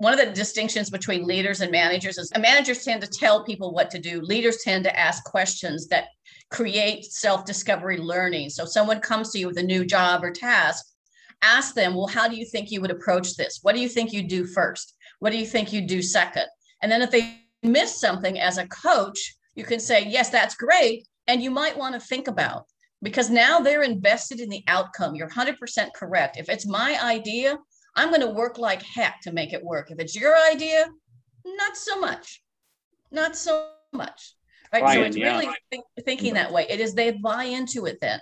one 0.00 0.18
of 0.18 0.18
the 0.18 0.32
distinctions 0.32 0.88
between 0.88 1.26
leaders 1.26 1.60
and 1.60 1.70
managers 1.70 2.16
is 2.16 2.32
managers 2.38 2.84
tend 2.84 3.02
to 3.02 3.06
tell 3.06 3.44
people 3.44 3.72
what 3.72 3.90
to 3.90 3.98
do. 3.98 4.22
Leaders 4.22 4.62
tend 4.64 4.82
to 4.84 4.98
ask 4.98 5.22
questions 5.24 5.86
that 5.88 6.06
create 6.50 7.04
self-discovery 7.04 7.98
learning. 7.98 8.50
So 8.50 8.64
someone 8.64 9.00
comes 9.00 9.30
to 9.30 9.38
you 9.38 9.46
with 9.46 9.58
a 9.58 9.62
new 9.62 9.84
job 9.84 10.24
or 10.24 10.30
task, 10.30 10.84
ask 11.42 11.74
them, 11.74 11.94
well, 11.94 12.08
how 12.08 12.28
do 12.28 12.36
you 12.36 12.44
think 12.44 12.70
you 12.70 12.80
would 12.80 12.90
approach 12.90 13.36
this? 13.36 13.60
What 13.62 13.74
do 13.74 13.80
you 13.80 13.88
think 13.88 14.12
you'd 14.12 14.28
do 14.28 14.44
first? 14.46 14.94
What 15.20 15.30
do 15.30 15.38
you 15.38 15.46
think 15.46 15.72
you'd 15.72 15.86
do 15.86 16.02
second? 16.02 16.46
And 16.82 16.90
then 16.90 17.02
if 17.02 17.10
they 17.10 17.40
miss 17.62 17.98
something 17.98 18.38
as 18.40 18.58
a 18.58 18.66
coach, 18.68 19.36
you 19.54 19.64
can 19.64 19.80
say, 19.80 20.04
yes, 20.06 20.30
that's 20.30 20.54
great. 20.54 21.06
And 21.28 21.42
you 21.42 21.50
might 21.50 21.78
want 21.78 21.94
to 21.94 22.00
think 22.00 22.26
about 22.26 22.66
because 23.02 23.30
now 23.30 23.60
they're 23.60 23.82
invested 23.82 24.40
in 24.40 24.48
the 24.48 24.64
outcome. 24.66 25.14
You're 25.14 25.30
100% 25.30 25.56
correct. 25.94 26.36
If 26.36 26.48
it's 26.48 26.66
my 26.66 26.98
idea, 27.02 27.58
I'm 27.96 28.08
going 28.08 28.20
to 28.22 28.28
work 28.28 28.58
like 28.58 28.82
heck 28.82 29.20
to 29.22 29.32
make 29.32 29.52
it 29.52 29.64
work. 29.64 29.90
If 29.90 29.98
it's 30.00 30.16
your 30.16 30.34
idea, 30.50 30.86
not 31.44 31.76
so 31.76 32.00
much. 32.00 32.42
Not 33.12 33.36
so 33.36 33.70
much 33.92 34.34
right? 34.72 34.94
So 34.94 35.02
it's 35.02 35.16
yeah. 35.16 35.32
really 35.32 35.48
think, 35.70 35.84
thinking 36.04 36.34
that 36.34 36.52
way. 36.52 36.66
It 36.68 36.80
is 36.80 36.94
they 36.94 37.12
buy 37.12 37.44
into 37.44 37.86
it 37.86 37.98
then. 38.00 38.20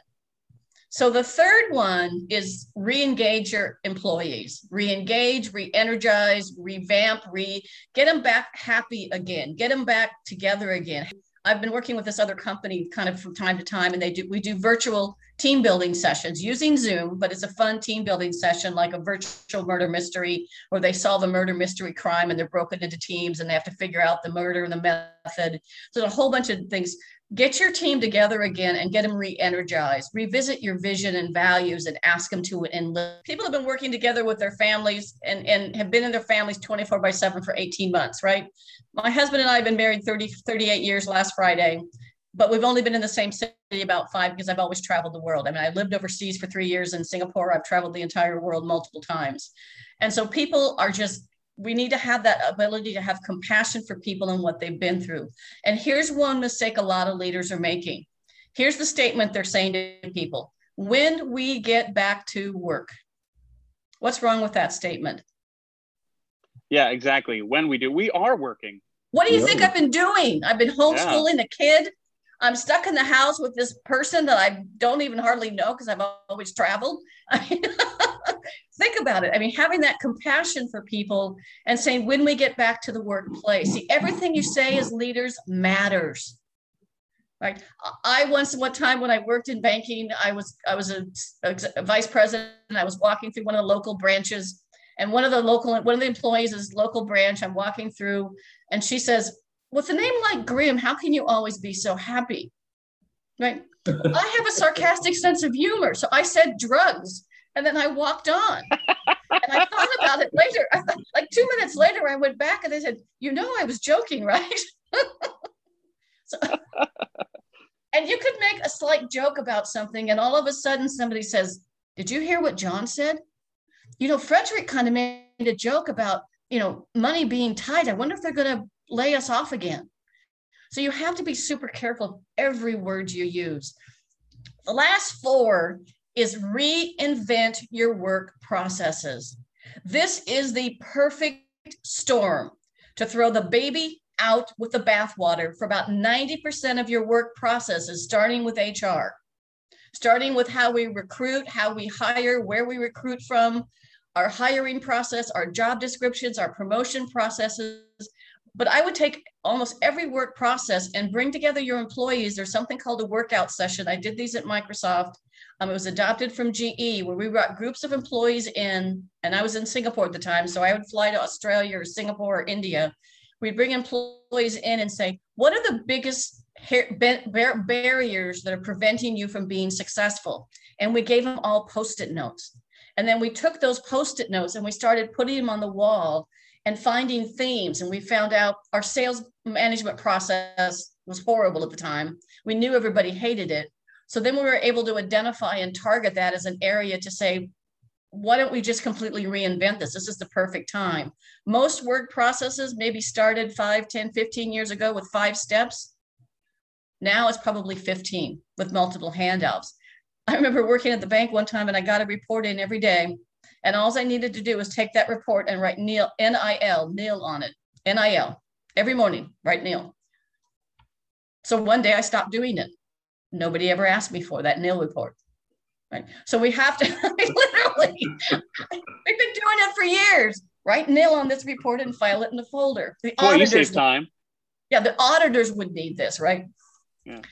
So 0.90 1.10
the 1.10 1.22
third 1.22 1.70
one 1.70 2.26
is 2.30 2.68
re-engage 2.74 3.52
your 3.52 3.78
employees, 3.84 4.66
re-engage, 4.70 5.52
re-energize, 5.52 6.54
revamp, 6.58 7.24
re 7.30 7.62
get 7.94 8.06
them 8.06 8.22
back 8.22 8.48
happy 8.54 9.10
again, 9.12 9.54
get 9.54 9.68
them 9.68 9.84
back 9.84 10.12
together 10.24 10.70
again. 10.70 11.06
I've 11.44 11.60
been 11.60 11.72
working 11.72 11.94
with 11.94 12.06
this 12.06 12.18
other 12.18 12.34
company 12.34 12.86
kind 12.86 13.08
of 13.08 13.20
from 13.20 13.34
time 13.34 13.58
to 13.58 13.64
time, 13.64 13.92
and 13.92 14.00
they 14.00 14.10
do 14.10 14.26
we 14.30 14.40
do 14.40 14.54
virtual 14.54 15.16
team 15.38 15.62
building 15.62 15.95
sessions 15.95 16.42
using 16.42 16.76
Zoom, 16.76 17.18
but 17.18 17.30
it's 17.30 17.45
a 17.45 17.52
fun 17.54 17.80
team 17.80 18.04
building 18.04 18.33
session 18.33 18.75
like 18.75 18.92
a 18.92 18.99
virtual 18.99 19.64
murder 19.64 19.88
mystery 19.88 20.49
where 20.71 20.80
they 20.80 20.92
solve 20.92 21.23
a 21.23 21.26
murder 21.26 21.54
mystery 21.54 21.92
crime 21.95 22.30
and 22.30 22.38
they're 22.38 22.49
broken 22.49 22.83
into 22.83 22.99
teams 22.99 23.38
and 23.38 23.49
they 23.49 23.54
have 23.54 23.64
to 23.64 23.71
figure 23.73 24.02
out 24.02 24.23
the 24.23 24.33
murder 24.33 24.64
and 24.64 24.73
the 24.73 25.11
method. 25.26 25.61
So 25.92 26.04
a 26.04 26.09
whole 26.09 26.30
bunch 26.30 26.50
of 26.50 26.66
things. 26.66 26.97
Get 27.35 27.61
your 27.61 27.71
team 27.71 28.00
together 28.00 28.40
again 28.42 28.76
and 28.76 28.90
get 28.90 29.02
them 29.02 29.14
re-energized. 29.14 30.12
Revisit 30.14 30.62
your 30.62 30.80
vision 30.80 31.16
and 31.16 31.35
values 31.35 31.85
and 31.85 31.99
ask 32.02 32.30
them 32.30 32.42
to 32.45 32.64
and. 32.64 32.99
People 33.25 33.45
have 33.45 33.52
been 33.52 33.66
working 33.66 33.92
together 33.92 34.25
with 34.25 34.38
their 34.38 34.52
families 34.52 35.14
and, 35.25 35.47
and 35.47 35.76
have 35.76 35.90
been 35.90 36.04
in 36.04 36.11
their 36.11 36.23
families 36.23 36.59
24 36.59 37.00
by 37.00 37.11
7 37.11 37.42
for 37.42 37.54
18 37.54 37.92
months, 37.92 38.23
right? 38.23 38.47
My 38.95 39.11
husband 39.11 39.42
and 39.42 39.50
I 39.50 39.57
have 39.57 39.64
been 39.64 39.76
married 39.76 40.04
30, 40.04 40.28
38 40.47 40.80
years 40.80 41.07
last 41.07 41.35
Friday 41.37 41.83
but 42.35 42.50
we've 42.50 42.64
only 42.64 42.82
been 42.82 42.94
in 42.94 43.00
the 43.00 43.08
same 43.08 43.32
city 43.32 43.54
about 43.82 44.12
five 44.12 44.32
because 44.32 44.49
I've 44.49 44.58
always 44.58 44.80
traveled 44.80 45.14
the 45.14 45.20
world. 45.20 45.49
I 45.49 45.50
mean, 45.50 45.62
I 45.62 45.70
lived 45.70 45.94
overseas 45.94 46.38
for 46.38 46.47
three 46.47 46.66
years 46.66 46.94
in 46.94 47.04
Singapore. 47.04 47.52
I've 47.52 47.64
traveled 47.64 47.94
the 47.94 48.02
entire 48.02 48.40
world 48.40 48.66
multiple 48.66 49.00
times. 49.00 49.50
And 50.00 50.12
so 50.12 50.26
people 50.26 50.76
are 50.78 50.90
just, 50.90 51.26
we 51.56 51.75
need 51.75 51.90
to 51.90 51.97
have 51.97 52.23
that 52.25 52.40
ability 52.49 52.94
to 52.94 53.00
have 53.00 53.20
compassion 53.25 53.82
for 53.87 53.99
people 53.99 54.30
and 54.30 54.42
what 54.42 54.61
they've 54.61 54.78
been 54.78 55.00
through. 55.00 55.28
And 55.64 55.78
here's 55.78 56.12
one 56.12 56.38
mistake 56.38 56.78
a 56.78 56.82
lot 56.82 57.08
of 57.08 57.18
leaders 57.18 57.50
are 57.50 57.58
making. 57.58 58.04
Here's 58.54 58.76
the 58.76 58.87
statement 58.87 59.32
they're 59.32 59.44
saying 59.44 59.73
to 59.73 60.11
people 60.12 60.52
when 60.76 61.30
we 61.30 61.58
get 61.58 61.94
back 61.94 62.25
to 62.26 62.56
work. 62.56 62.90
What's 63.99 64.23
wrong 64.23 64.42
with 64.42 64.52
that 64.52 64.73
statement? 64.73 65.23
Yeah, 66.70 66.90
exactly. 66.90 67.42
When 67.42 67.66
we 67.66 67.78
do, 67.78 67.90
we 67.90 68.11
are 68.11 68.37
working. 68.37 68.80
What 69.11 69.26
do 69.26 69.35
you 69.35 69.40
yeah. 69.40 69.47
think 69.47 69.62
I've 69.62 69.75
been 69.75 69.90
doing? 69.90 70.44
I've 70.44 70.58
been 70.58 70.70
homeschooling 70.70 71.37
yeah. 71.37 71.42
the 71.42 71.49
kid. 71.49 71.90
I'm 72.40 72.57
stuck 72.57 72.87
in 72.87 72.95
the 72.95 73.04
house 73.04 73.40
with 73.40 73.54
this 73.54 73.75
person 73.85 74.26
that 74.26 74.38
I 74.38 74.64
don't 74.78 75.02
even 75.02 75.18
hardly 75.18 75.50
know 75.50 75.73
because 75.73 75.88
I've 75.88 76.02
always 76.28 76.54
traveled. 76.54 77.00
think 78.78 79.00
about 79.00 79.25
it. 79.25 79.33
I 79.35 79.38
mean, 79.38 79.54
having 79.54 79.80
that 79.83 79.99
compassion 80.00 80.68
for 80.71 80.83
people 80.83 81.37
and 81.66 81.78
saying, 81.78 82.07
when 82.07 82.25
we 82.25 82.35
get 82.35 82.57
back 82.57 82.80
to 82.83 82.92
the 82.92 83.02
workplace, 83.02 83.73
see, 83.73 83.87
everything 83.90 84.35
you 84.35 84.42
say 84.42 84.78
as 84.78 84.92
leaders 84.92 85.37
matters. 85.47 86.38
Right. 87.40 87.62
I 88.04 88.25
once, 88.25 88.57
one 88.57 88.73
time 88.73 89.00
when 89.00 89.12
I 89.12 89.21
worked 89.21 89.49
in 89.49 89.61
banking, 89.61 90.09
I 90.25 90.33
was 90.33 90.57
I 90.66 90.75
was 90.75 90.90
a, 90.90 91.07
a 91.45 91.83
vice 91.83 92.09
president. 92.09 92.50
And 92.68 92.76
I 92.76 92.83
was 92.83 92.99
walking 92.99 93.30
through 93.30 93.45
one 93.45 93.54
of 93.54 93.61
the 93.61 93.66
local 93.66 93.95
branches, 93.95 94.64
and 94.99 95.12
one 95.12 95.23
of 95.23 95.30
the 95.30 95.40
local 95.40 95.80
one 95.80 95.95
of 95.95 96.00
the 96.00 96.07
employees 96.07 96.52
is 96.52 96.75
local 96.75 97.04
branch. 97.04 97.45
I'm 97.45 97.54
walking 97.54 97.92
through, 97.92 98.35
and 98.73 98.83
she 98.83 98.99
says, 98.99 99.38
with 99.70 99.90
a 99.90 99.94
name 99.94 100.14
like 100.32 100.46
Grimm, 100.46 100.78
how 100.78 100.94
can 100.94 101.12
you 101.12 101.26
always 101.26 101.58
be 101.58 101.72
so 101.72 101.94
happy? 101.94 102.50
Right? 103.38 103.62
I 103.87 104.34
have 104.37 104.46
a 104.46 104.52
sarcastic 104.52 105.14
sense 105.16 105.42
of 105.42 105.54
humor. 105.54 105.94
So 105.94 106.08
I 106.12 106.22
said 106.22 106.58
drugs 106.58 107.25
and 107.54 107.64
then 107.64 107.76
I 107.76 107.87
walked 107.87 108.28
on. 108.28 108.62
and 108.70 109.52
I 109.52 109.64
thought 109.64 109.88
about 109.98 110.20
it 110.20 110.30
later. 110.32 110.66
Thought, 110.72 111.02
like 111.14 111.28
two 111.32 111.46
minutes 111.56 111.75
later, 111.75 112.08
I 112.08 112.16
went 112.16 112.38
back 112.38 112.64
and 112.64 112.72
I 112.72 112.78
said, 112.78 112.98
You 113.20 113.32
know, 113.32 113.50
I 113.58 113.64
was 113.64 113.80
joking, 113.80 114.25
right? 114.25 114.60
so, 116.25 116.38
and 117.92 118.08
you 118.08 118.18
could 118.18 118.34
make 118.40 118.64
a 118.64 118.68
slight 118.68 119.10
joke 119.10 119.38
about 119.38 119.66
something, 119.66 120.10
and 120.10 120.20
all 120.20 120.37
of 120.37 120.46
a 120.46 120.52
sudden 120.52 120.88
somebody 120.88 121.22
says, 121.22 121.60
Did 121.96 122.10
you 122.10 122.20
hear 122.20 122.40
what 122.40 122.56
John 122.56 122.87
said? 122.87 123.18
You 123.98 124.08
know, 124.08 124.18
Frederick 124.18 124.68
kind 124.68 124.87
of 124.87 124.94
made 124.94 125.25
a 125.40 125.54
joke 125.54 125.88
about, 125.88 126.22
you 126.50 126.58
know, 126.58 126.87
money 126.94 127.25
being 127.25 127.54
tight. 127.54 127.88
I 127.88 127.94
wonder 127.94 128.14
if 128.14 128.22
they're 128.22 128.32
going 128.32 128.58
to 128.58 128.70
lay 128.90 129.14
us 129.14 129.30
off 129.30 129.52
again. 129.52 129.88
So 130.71 130.80
you 130.80 130.90
have 130.90 131.14
to 131.16 131.23
be 131.23 131.35
super 131.35 131.68
careful 131.68 132.07
of 132.07 132.21
every 132.37 132.75
word 132.75 133.11
you 133.11 133.25
use. 133.25 133.75
The 134.66 134.73
last 134.73 135.12
four 135.23 135.80
is 136.14 136.37
reinvent 136.37 137.59
your 137.71 137.95
work 137.95 138.35
processes. 138.42 139.37
This 139.85 140.23
is 140.26 140.52
the 140.52 140.76
perfect 140.80 141.45
storm 141.85 142.50
to 142.97 143.07
throw 143.07 143.30
the 143.30 143.42
baby 143.42 144.02
out 144.18 144.52
with 144.59 144.73
the 144.73 144.80
bathwater 144.80 145.57
for 145.57 145.64
about 145.64 145.88
90% 145.88 146.81
of 146.81 146.90
your 146.90 147.07
work 147.07 147.37
processes, 147.37 148.05
starting 148.05 148.44
with 148.44 148.59
HR, 148.59 149.14
starting 149.94 150.35
with 150.35 150.48
how 150.48 150.70
we 150.70 150.87
recruit, 150.88 151.48
how 151.48 151.72
we 151.72 151.87
hire, 151.87 152.40
where 152.40 152.66
we 152.66 152.77
recruit 152.77 153.22
from, 153.22 153.64
our 154.16 154.29
hiring 154.29 154.81
process, 154.81 155.31
our 155.31 155.46
job 155.46 155.79
descriptions, 155.79 156.38
our 156.38 156.53
promotion 156.53 157.09
processes, 157.09 157.83
but 158.59 158.68
I 158.68 158.83
would 158.83 158.97
take 158.97 159.25
almost 159.44 159.77
every 159.83 160.07
work 160.07 160.37
process 160.37 160.90
and 160.94 161.12
bring 161.12 161.31
together 161.31 161.61
your 161.61 161.79
employees. 161.79 162.35
There's 162.35 162.51
something 162.51 162.77
called 162.77 163.01
a 163.01 163.07
workout 163.07 163.53
session. 163.53 163.87
I 163.87 163.94
did 163.94 164.16
these 164.16 164.35
at 164.35 164.44
Microsoft. 164.44 165.14
Um, 165.61 165.71
it 165.71 165.75
was 165.75 165.87
adopted 165.87 166.33
from 166.33 166.53
GE, 166.53 167.03
where 167.05 167.16
we 167.16 167.29
brought 167.29 167.57
groups 167.57 167.85
of 167.85 167.92
employees 167.92 168.49
in, 168.49 169.05
and 169.23 169.35
I 169.35 169.42
was 169.42 169.55
in 169.55 169.64
Singapore 169.64 170.07
at 170.07 170.12
the 170.12 170.18
time, 170.18 170.49
so 170.49 170.62
I 170.62 170.73
would 170.73 170.87
fly 170.87 171.12
to 171.12 171.23
Australia 171.23 171.79
or 171.79 171.85
Singapore 171.85 172.40
or 172.40 172.47
India. 172.47 172.92
We'd 173.40 173.57
bring 173.57 173.71
employees 173.71 174.57
in 174.57 174.81
and 174.81 174.90
say, 174.90 175.21
what 175.37 175.53
are 175.53 175.62
the 175.62 175.85
biggest 175.87 176.42
barriers 177.66 178.42
that 178.42 178.53
are 178.53 178.61
preventing 178.61 179.16
you 179.16 179.29
from 179.29 179.47
being 179.47 179.71
successful? 179.71 180.49
And 180.81 180.92
we 180.92 181.03
gave 181.03 181.23
them 181.23 181.38
all 181.44 181.66
post-it 181.66 182.11
notes. 182.11 182.57
And 182.97 183.07
then 183.07 183.21
we 183.21 183.31
took 183.31 183.61
those 183.61 183.79
post-it 183.81 184.31
notes 184.31 184.57
and 184.57 184.64
we 184.64 184.73
started 184.73 185.12
putting 185.12 185.37
them 185.37 185.51
on 185.51 185.61
the 185.61 185.73
wall 185.73 186.29
and 186.68 186.78
finding 186.78 187.26
themes. 187.26 187.81
And 187.81 187.88
we 187.88 187.98
found 187.98 188.35
out 188.35 188.57
our 188.74 188.83
sales 188.83 189.24
management 189.46 189.96
process 189.96 190.90
was 191.07 191.24
horrible 191.24 191.64
at 191.64 191.70
the 191.70 191.76
time. 191.78 192.18
We 192.44 192.54
knew 192.54 192.74
everybody 192.74 193.09
hated 193.09 193.50
it. 193.50 193.72
So 194.07 194.20
then 194.20 194.37
we 194.37 194.42
were 194.42 194.61
able 194.62 194.85
to 194.85 194.98
identify 194.98 195.57
and 195.57 195.74
target 195.74 196.14
that 196.16 196.35
as 196.35 196.44
an 196.44 196.59
area 196.61 197.00
to 197.00 197.11
say, 197.11 197.48
why 198.11 198.37
don't 198.37 198.52
we 198.52 198.61
just 198.61 198.83
completely 198.83 199.24
reinvent 199.24 199.78
this? 199.78 199.94
This 199.94 200.09
is 200.09 200.18
the 200.18 200.26
perfect 200.26 200.70
time. 200.70 201.11
Most 201.46 201.87
work 201.87 202.11
processes 202.11 202.76
maybe 202.76 203.00
started 203.00 203.54
5, 203.54 203.88
10, 203.88 204.12
15 204.12 204.52
years 204.52 204.70
ago 204.70 204.92
with 204.92 205.09
five 205.11 205.38
steps. 205.38 205.94
Now 207.00 207.28
it's 207.28 207.38
probably 207.38 207.76
15 207.76 208.42
with 208.59 208.74
multiple 208.74 209.11
handouts. 209.11 209.74
I 210.26 210.35
remember 210.35 210.66
working 210.66 210.92
at 210.92 211.00
the 211.00 211.07
bank 211.07 211.33
one 211.33 211.46
time 211.46 211.68
and 211.68 211.76
I 211.78 211.81
got 211.81 212.02
a 212.02 212.07
report 212.07 212.44
in 212.44 212.61
every 212.61 212.78
day 212.78 213.16
and 213.64 213.77
all 213.77 213.97
I 213.97 214.05
needed 214.05 214.35
to 214.35 214.42
do 214.42 214.57
was 214.57 214.75
take 214.75 214.92
that 214.92 215.09
report 215.09 215.49
and 215.49 215.61
write 215.61 215.79
nil, 215.79 216.11
N-I-L, 216.18 216.90
nil 216.90 217.23
on 217.23 217.42
it, 217.42 217.53
N-I-L, 217.87 218.40
every 218.77 218.94
morning, 218.94 219.31
write 219.44 219.62
nil. 219.62 219.94
So 221.44 221.61
one 221.61 221.83
day 221.83 221.94
I 221.94 222.01
stopped 222.01 222.31
doing 222.31 222.59
it. 222.59 222.71
Nobody 223.33 223.71
ever 223.71 223.87
asked 223.87 224.12
me 224.12 224.21
for 224.21 224.42
that 224.42 224.61
nil 224.61 224.81
report. 224.81 225.14
Right. 225.90 226.05
So 226.27 226.37
we 226.37 226.51
have 226.51 226.77
to 226.79 226.85
literally, 227.03 227.97
we've 227.99 229.18
been 229.18 229.33
doing 229.35 229.59
it 229.59 229.75
for 229.75 229.85
years. 229.85 230.42
Write 230.66 230.88
nil 230.90 231.14
on 231.14 231.29
this 231.29 231.47
report 231.47 231.81
and 231.81 231.97
file 231.97 232.23
it 232.23 232.31
in 232.31 232.37
the 232.37 232.44
folder. 232.44 232.97
The 233.03 233.14
auditors, 233.18 233.53
you 233.53 233.64
save 233.64 233.75
time. 233.75 234.09
Yeah, 234.71 234.81
the 234.81 234.94
auditors 234.99 235.51
would 235.51 235.73
need 235.73 235.97
this, 235.97 236.21
right? 236.21 236.44
Yeah. 237.05 237.23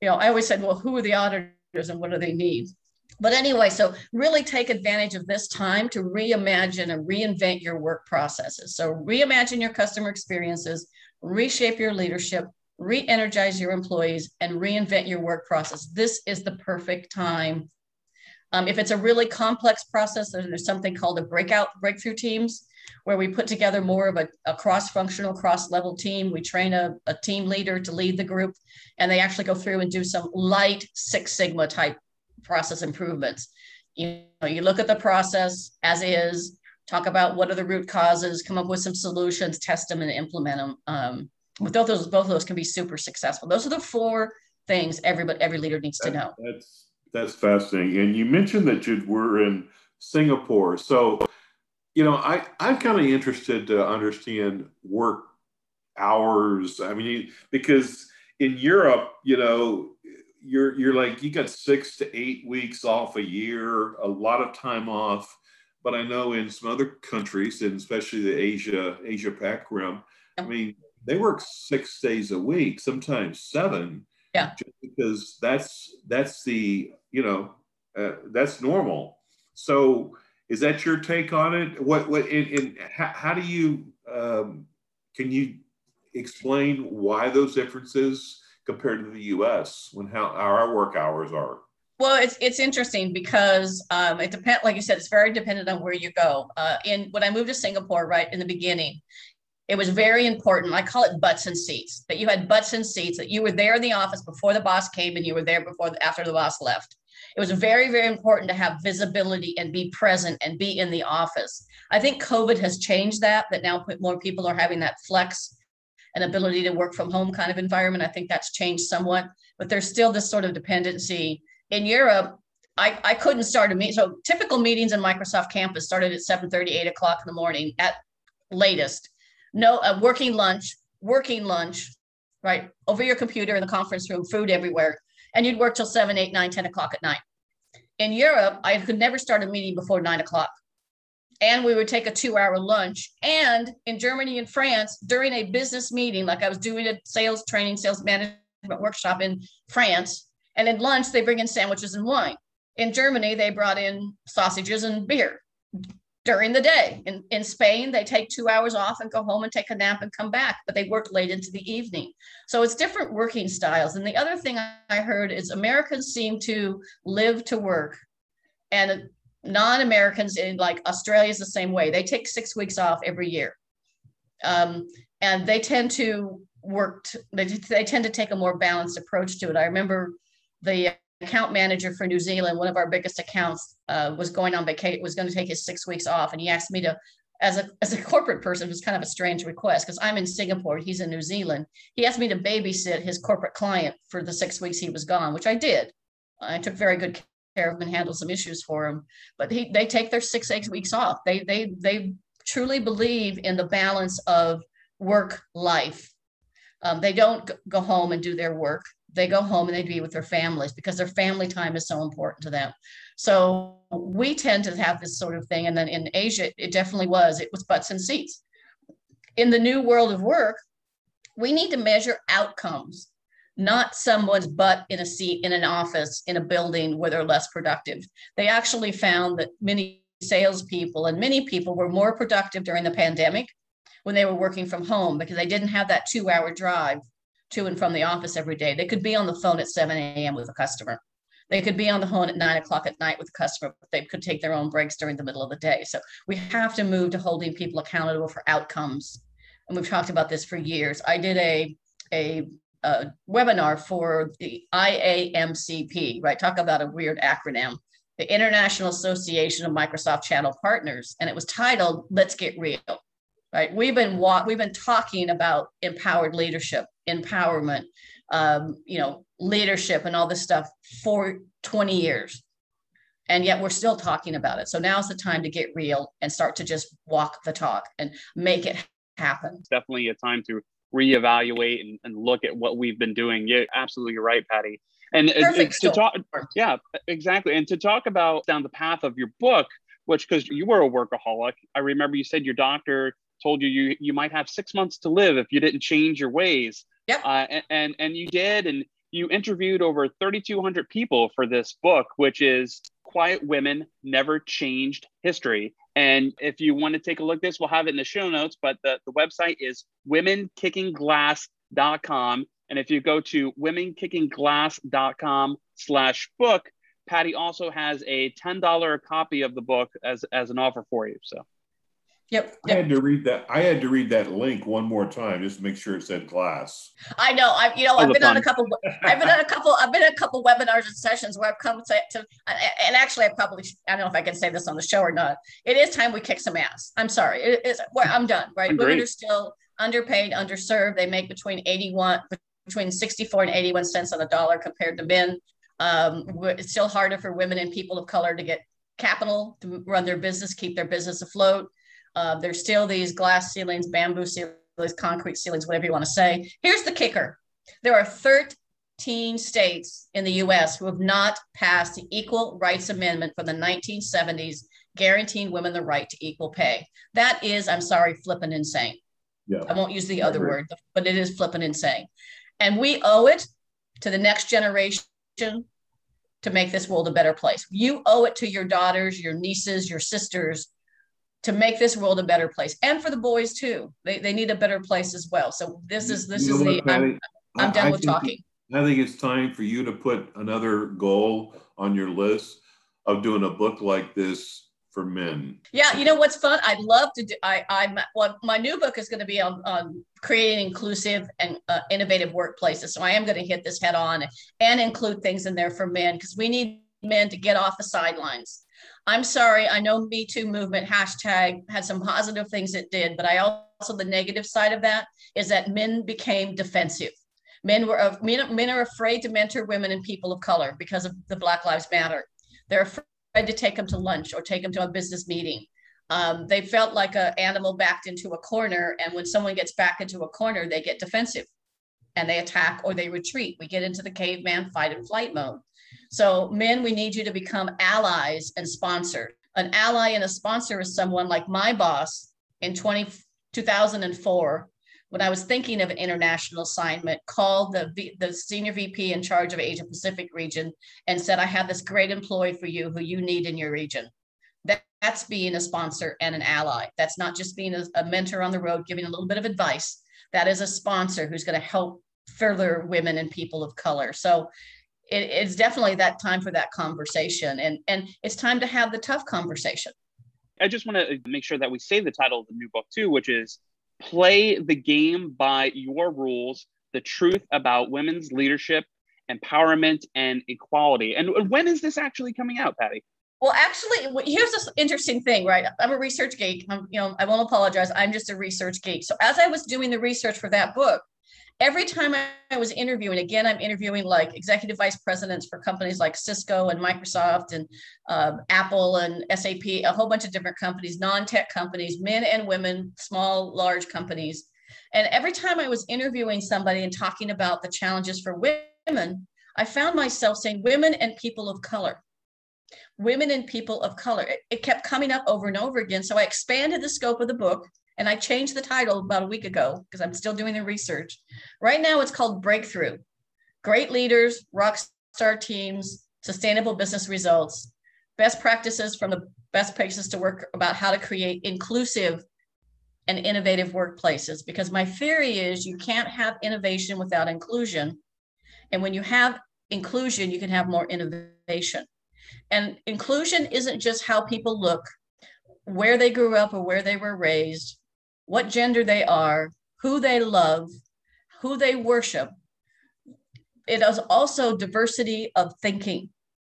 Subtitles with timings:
[0.00, 2.68] You know, I always said, well, who are the auditors and what do they need?
[3.20, 8.06] But anyway, so really take advantage of this time to reimagine and reinvent your work
[8.06, 8.76] processes.
[8.76, 10.88] So reimagine your customer experiences,
[11.20, 12.46] reshape your leadership,
[12.78, 15.86] re-energize your employees, and reinvent your work process.
[15.86, 17.70] This is the perfect time.
[18.52, 22.66] Um, if it's a really complex process, then there's something called a breakout breakthrough teams,
[23.04, 26.32] where we put together more of a, a cross-functional, cross-level team.
[26.32, 28.54] We train a, a team leader to lead the group,
[28.96, 31.98] and they actually go through and do some light Six Sigma type
[32.42, 33.48] process improvements.
[33.94, 37.88] You know, you look at the process as is, talk about what are the root
[37.88, 40.76] causes, come up with some solutions, test them and implement them.
[40.86, 43.48] Um, both those, both of those can be super successful.
[43.48, 44.32] Those are the four
[44.66, 46.32] things everybody, every leader needs to know.
[46.38, 47.98] That's that's fascinating.
[47.98, 49.66] And you mentioned that you were in
[49.98, 51.18] Singapore, so
[51.94, 55.24] you know I I'm kind of interested to understand work
[55.98, 56.80] hours.
[56.80, 59.90] I mean, because in Europe, you know,
[60.42, 64.54] you're you're like you got six to eight weeks off a year, a lot of
[64.54, 65.36] time off.
[65.84, 70.02] But I know in some other countries, and especially the Asia Asia Pac rim,
[70.38, 70.74] I mean
[71.04, 74.06] they work six days a week, sometimes seven.
[74.34, 74.52] Yeah.
[74.58, 77.54] Just because that's that's the you know
[77.96, 79.18] uh, that's normal.
[79.54, 80.16] So
[80.48, 81.82] is that your take on it?
[81.82, 84.66] What what and, how, how, do you um,
[85.16, 85.56] can you
[86.14, 89.90] explain why those differences compared to the U.S.
[89.94, 91.58] when how our work hours are?
[91.98, 94.60] Well, it's it's interesting because um, it depends.
[94.62, 96.48] Like you said, it's very dependent on where you go.
[96.56, 99.00] Uh, in when I moved to Singapore, right in the beginning,
[99.66, 100.74] it was very important.
[100.74, 102.04] I call it butts and seats.
[102.08, 103.18] That you had butts and seats.
[103.18, 105.64] That you were there in the office before the boss came, and you were there
[105.64, 106.94] before after the boss left.
[107.36, 111.02] It was very very important to have visibility and be present and be in the
[111.02, 111.66] office.
[111.90, 113.46] I think COVID has changed that.
[113.50, 115.57] That now more people are having that flex
[116.18, 118.02] and ability to work from home kind of environment.
[118.02, 119.26] I think that's changed somewhat,
[119.56, 122.38] but there's still this sort of dependency in Europe,
[122.76, 123.94] I, I couldn't start a meeting.
[123.94, 127.72] So typical meetings in Microsoft campus started at 7 30, 8 o'clock in the morning
[127.78, 127.94] at
[128.50, 129.10] latest.
[129.52, 131.90] No, a working lunch, working lunch,
[132.42, 132.70] right?
[132.86, 134.98] Over your computer in the conference room, food everywhere.
[135.34, 137.20] And you'd work till 7, 8, 9, 10 o'clock at night.
[137.98, 140.50] In Europe, I could never start a meeting before 9 o'clock.
[141.40, 143.12] And we would take a two hour lunch.
[143.22, 147.44] And in Germany and France, during a business meeting, like I was doing a sales
[147.48, 148.40] training, sales management
[148.80, 152.36] workshop in France, and in lunch, they bring in sandwiches and wine.
[152.76, 155.40] In Germany, they brought in sausages and beer
[156.24, 157.02] during the day.
[157.06, 160.02] In, in Spain, they take two hours off and go home and take a nap
[160.02, 162.12] and come back, but they work late into the evening.
[162.48, 163.96] So it's different working styles.
[163.96, 167.96] And the other thing I heard is Americans seem to live to work.
[168.70, 169.08] And
[169.44, 171.90] non-Americans in like Australia is the same way.
[171.90, 173.54] They take six weeks off every year.
[174.44, 174.88] Um,
[175.20, 179.38] and they tend to work, to, they, they tend to take a more balanced approach
[179.40, 179.56] to it.
[179.56, 180.14] I remember
[180.62, 184.64] the account manager for New Zealand, one of our biggest accounts, uh, was going on
[184.64, 186.96] vacation, was going to take his six weeks off, and he asked me to,
[187.40, 190.16] as a as a corporate person, it was kind of a strange request because I'm
[190.16, 191.66] in Singapore, he's in New Zealand.
[191.94, 195.32] He asked me to babysit his corporate client for the six weeks he was gone,
[195.34, 195.92] which I did.
[196.40, 197.20] I took very good
[197.58, 199.04] care of him and handled some issues for him.
[199.38, 201.18] But he, they take their six eight weeks off.
[201.26, 202.14] They they they
[202.46, 204.62] truly believe in the balance of
[204.98, 206.00] work life.
[206.82, 210.00] Um, they don't go home and do their work they go home and they be
[210.00, 212.72] with their families because their family time is so important to them.
[213.16, 215.66] So we tend to have this sort of thing.
[215.66, 218.42] And then in Asia, it definitely was, it was butts and seats.
[219.36, 220.56] In the new world of work,
[221.36, 223.08] we need to measure outcomes,
[223.58, 227.48] not someone's butt in a seat in an office in a building where they're less
[227.48, 228.06] productive.
[228.36, 233.48] They actually found that many salespeople and many people were more productive during the pandemic
[234.04, 237.00] when they were working from home because they didn't have that two hour drive
[237.50, 238.74] to and from the office every day.
[238.74, 240.34] They could be on the phone at 7 a.m.
[240.34, 241.00] with a customer.
[241.50, 243.88] They could be on the phone at nine o'clock at night with a customer, but
[243.90, 245.82] they could take their own breaks during the middle of the day.
[245.84, 249.22] So we have to move to holding people accountable for outcomes.
[249.68, 251.00] And we've talked about this for years.
[251.06, 251.76] I did a,
[252.12, 252.48] a,
[252.82, 256.38] a webinar for the IAMCP, right?
[256.38, 257.78] Talk about a weird acronym,
[258.18, 261.16] the International Association of Microsoft Channel Partners.
[261.20, 263.00] And it was titled, Let's Get Real
[263.52, 263.72] right?
[263.74, 267.84] We've been we've been talking about empowered leadership, empowerment,
[268.32, 270.68] um, you know, leadership, and all this stuff
[271.02, 272.42] for 20 years,
[273.28, 274.68] and yet we're still talking about it.
[274.68, 278.14] So now's the time to get real and start to just walk the talk and
[278.36, 278.76] make it
[279.16, 279.56] happen.
[279.60, 280.60] It's definitely a time to
[280.94, 283.46] reevaluate and, and look at what we've been doing.
[283.48, 284.80] You're absolutely right, Patty.
[285.12, 286.14] And to talk,
[286.54, 287.54] yeah, exactly.
[287.54, 289.66] And to talk about down the path of your book,
[290.04, 293.96] which because you were a workaholic, I remember you said your doctor told you you
[294.00, 296.84] you might have six months to live if you didn't change your ways.
[297.06, 297.20] Yep.
[297.24, 302.06] Uh, and, and and you did, and you interviewed over 3,200 people for this book,
[302.16, 305.74] which is Quiet Women Never Changed History.
[305.96, 308.04] And if you want to take a look at this, we'll have it in the
[308.04, 308.56] show notes.
[308.60, 312.46] But the, the website is womenkickingglass.com.
[312.70, 316.70] And if you go to womenkickingglass.com slash book,
[317.08, 321.16] Patty also has a $10 copy of the book as, as an offer for you.
[321.22, 321.46] So
[322.30, 323.46] Yep, I had to read that.
[323.48, 326.26] I had to read that link one more time just to make sure it said
[326.26, 326.92] glass.
[327.16, 327.48] I know.
[327.48, 328.32] I you know I've been fun.
[328.32, 328.66] on a couple.
[329.02, 329.74] I've been on a couple.
[329.80, 333.24] I've been on a couple webinars and sessions where I've come to, to and actually
[333.24, 335.38] I probably I don't know if I can say this on the show or not.
[335.64, 336.92] It is time we kick some ass.
[336.98, 337.40] I'm sorry.
[337.40, 337.80] It is.
[337.94, 338.50] Well, I'm done.
[338.54, 338.70] Right.
[338.72, 338.84] Agreed.
[338.84, 340.96] Women are still underpaid, underserved.
[340.96, 342.20] They make between 81
[342.66, 345.40] between 64 and 81 cents on a dollar compared to men.
[345.80, 348.60] Um, it's still harder for women and people of color to get
[348.98, 351.70] capital to run their business, keep their business afloat.
[352.18, 356.50] Uh, there's still these glass ceilings, bamboo ceilings, concrete ceilings, whatever you want to say.
[356.62, 357.38] Here's the kicker
[357.84, 363.34] there are 13 states in the US who have not passed the Equal Rights Amendment
[363.36, 364.64] from the 1970s,
[364.96, 366.84] guaranteeing women the right to equal pay.
[367.14, 368.96] That is, I'm sorry, flipping insane.
[369.46, 369.62] Yeah.
[369.68, 372.08] I won't use the other word, but it is flipping insane.
[372.58, 373.46] And we owe it
[374.00, 375.04] to the next generation
[375.36, 377.64] to make this world a better place.
[377.70, 380.72] You owe it to your daughters, your nieces, your sisters
[381.42, 383.92] to make this world a better place and for the boys too.
[384.04, 385.52] They, they need a better place as well.
[385.52, 387.18] So this is this You is the I'm,
[387.58, 388.38] I'm done I with talking.
[388.74, 392.60] I think it's time for you to put another goal on your list
[393.06, 395.58] of doing a book like this for men.
[395.72, 396.58] Yeah, you know what's fun?
[396.66, 397.34] I'd love to do.
[397.42, 398.36] I, I'm well.
[398.42, 402.88] My new book is going to be on, on creating inclusive and uh, innovative workplaces.
[402.88, 404.24] So I am going to hit this head on
[404.60, 407.84] and include things in there for men because we need men to get off the
[407.84, 408.64] sidelines.
[409.08, 409.66] I'm sorry.
[409.66, 413.96] I know Me Too movement hashtag had some positive things it did, but I also
[413.96, 417.12] the negative side of that is that men became defensive.
[417.64, 421.14] Men were men, men are afraid to mentor women and people of color because of
[421.28, 422.26] the Black Lives Matter.
[422.68, 425.64] They're afraid to take them to lunch or take them to a business meeting.
[426.10, 430.02] Um, they felt like an animal backed into a corner, and when someone gets back
[430.02, 431.46] into a corner, they get defensive
[432.14, 433.56] and they attack or they retreat.
[433.58, 435.60] We get into the caveman fight and flight mode.
[436.10, 439.32] So, men, we need you to become allies and sponsors.
[439.56, 443.08] An ally and a sponsor is someone like my boss in 20,
[443.52, 444.68] 2004
[445.10, 449.52] when I was thinking of an international assignment, called the, the senior VP in charge
[449.52, 450.72] of Asia Pacific region
[451.06, 454.08] and said, I have this great employee for you who you need in your region.
[454.64, 456.86] That, that's being a sponsor and an ally.
[456.98, 459.46] That's not just being a, a mentor on the road, giving a little bit of
[459.46, 460.02] advice.
[460.32, 464.12] That is a sponsor who's going to help further women and people of color.
[464.12, 464.48] So
[465.10, 467.60] it, it's definitely that time for that conversation.
[467.60, 469.92] And, and it's time to have the tough conversation.
[470.60, 472.68] I just want to uh, make sure that we say the title of the new
[472.72, 473.58] book too, which is
[474.00, 478.84] Play the Game by Your Rules The Truth About Women's Leadership,
[479.30, 481.14] Empowerment, and Equality.
[481.16, 483.04] And uh, when is this actually coming out, Patty?
[483.40, 485.64] Well, actually, here's this interesting thing, right?
[485.78, 486.66] I'm a research geek.
[486.68, 487.92] I'm, you know, I won't apologize.
[487.94, 489.04] I'm just a research geek.
[489.04, 491.02] So as I was doing the research for that book,
[491.60, 492.14] every time
[492.50, 496.80] I was interviewing, again, I'm interviewing like executive vice presidents for companies like Cisco and
[496.80, 497.66] Microsoft and
[498.08, 502.92] uh, Apple and SAP, a whole bunch of different companies, non-tech companies, men and women,
[502.98, 504.46] small, large companies.
[504.94, 509.64] And every time I was interviewing somebody and talking about the challenges for women, I
[509.64, 512.02] found myself saying women and people of color
[512.98, 514.24] women and people of color.
[514.24, 516.02] It, it, kept coming up over and over again.
[516.02, 517.66] So I expanded the scope of the book
[517.98, 521.20] and I changed the title about a week ago because I'm still doing the research.
[521.60, 522.98] Right now it's called Breakthrough
[523.64, 527.72] Great Leaders, Rockstar Teams, Sustainable Business Results,
[528.16, 532.22] Best Practices from the Best Places to Work about how to create inclusive
[533.08, 534.46] and innovative workplaces.
[534.46, 537.98] Because my theory is you can't have innovation without inclusion.
[538.70, 541.84] And when you have inclusion, you can have more innovation.
[542.50, 544.82] And inclusion isn't just how people look,
[545.64, 547.77] where they grew up or where they were raised,
[548.28, 550.68] what gender they are, who they love,
[551.40, 552.30] who they worship.
[553.66, 556.10] It is also diversity of thinking,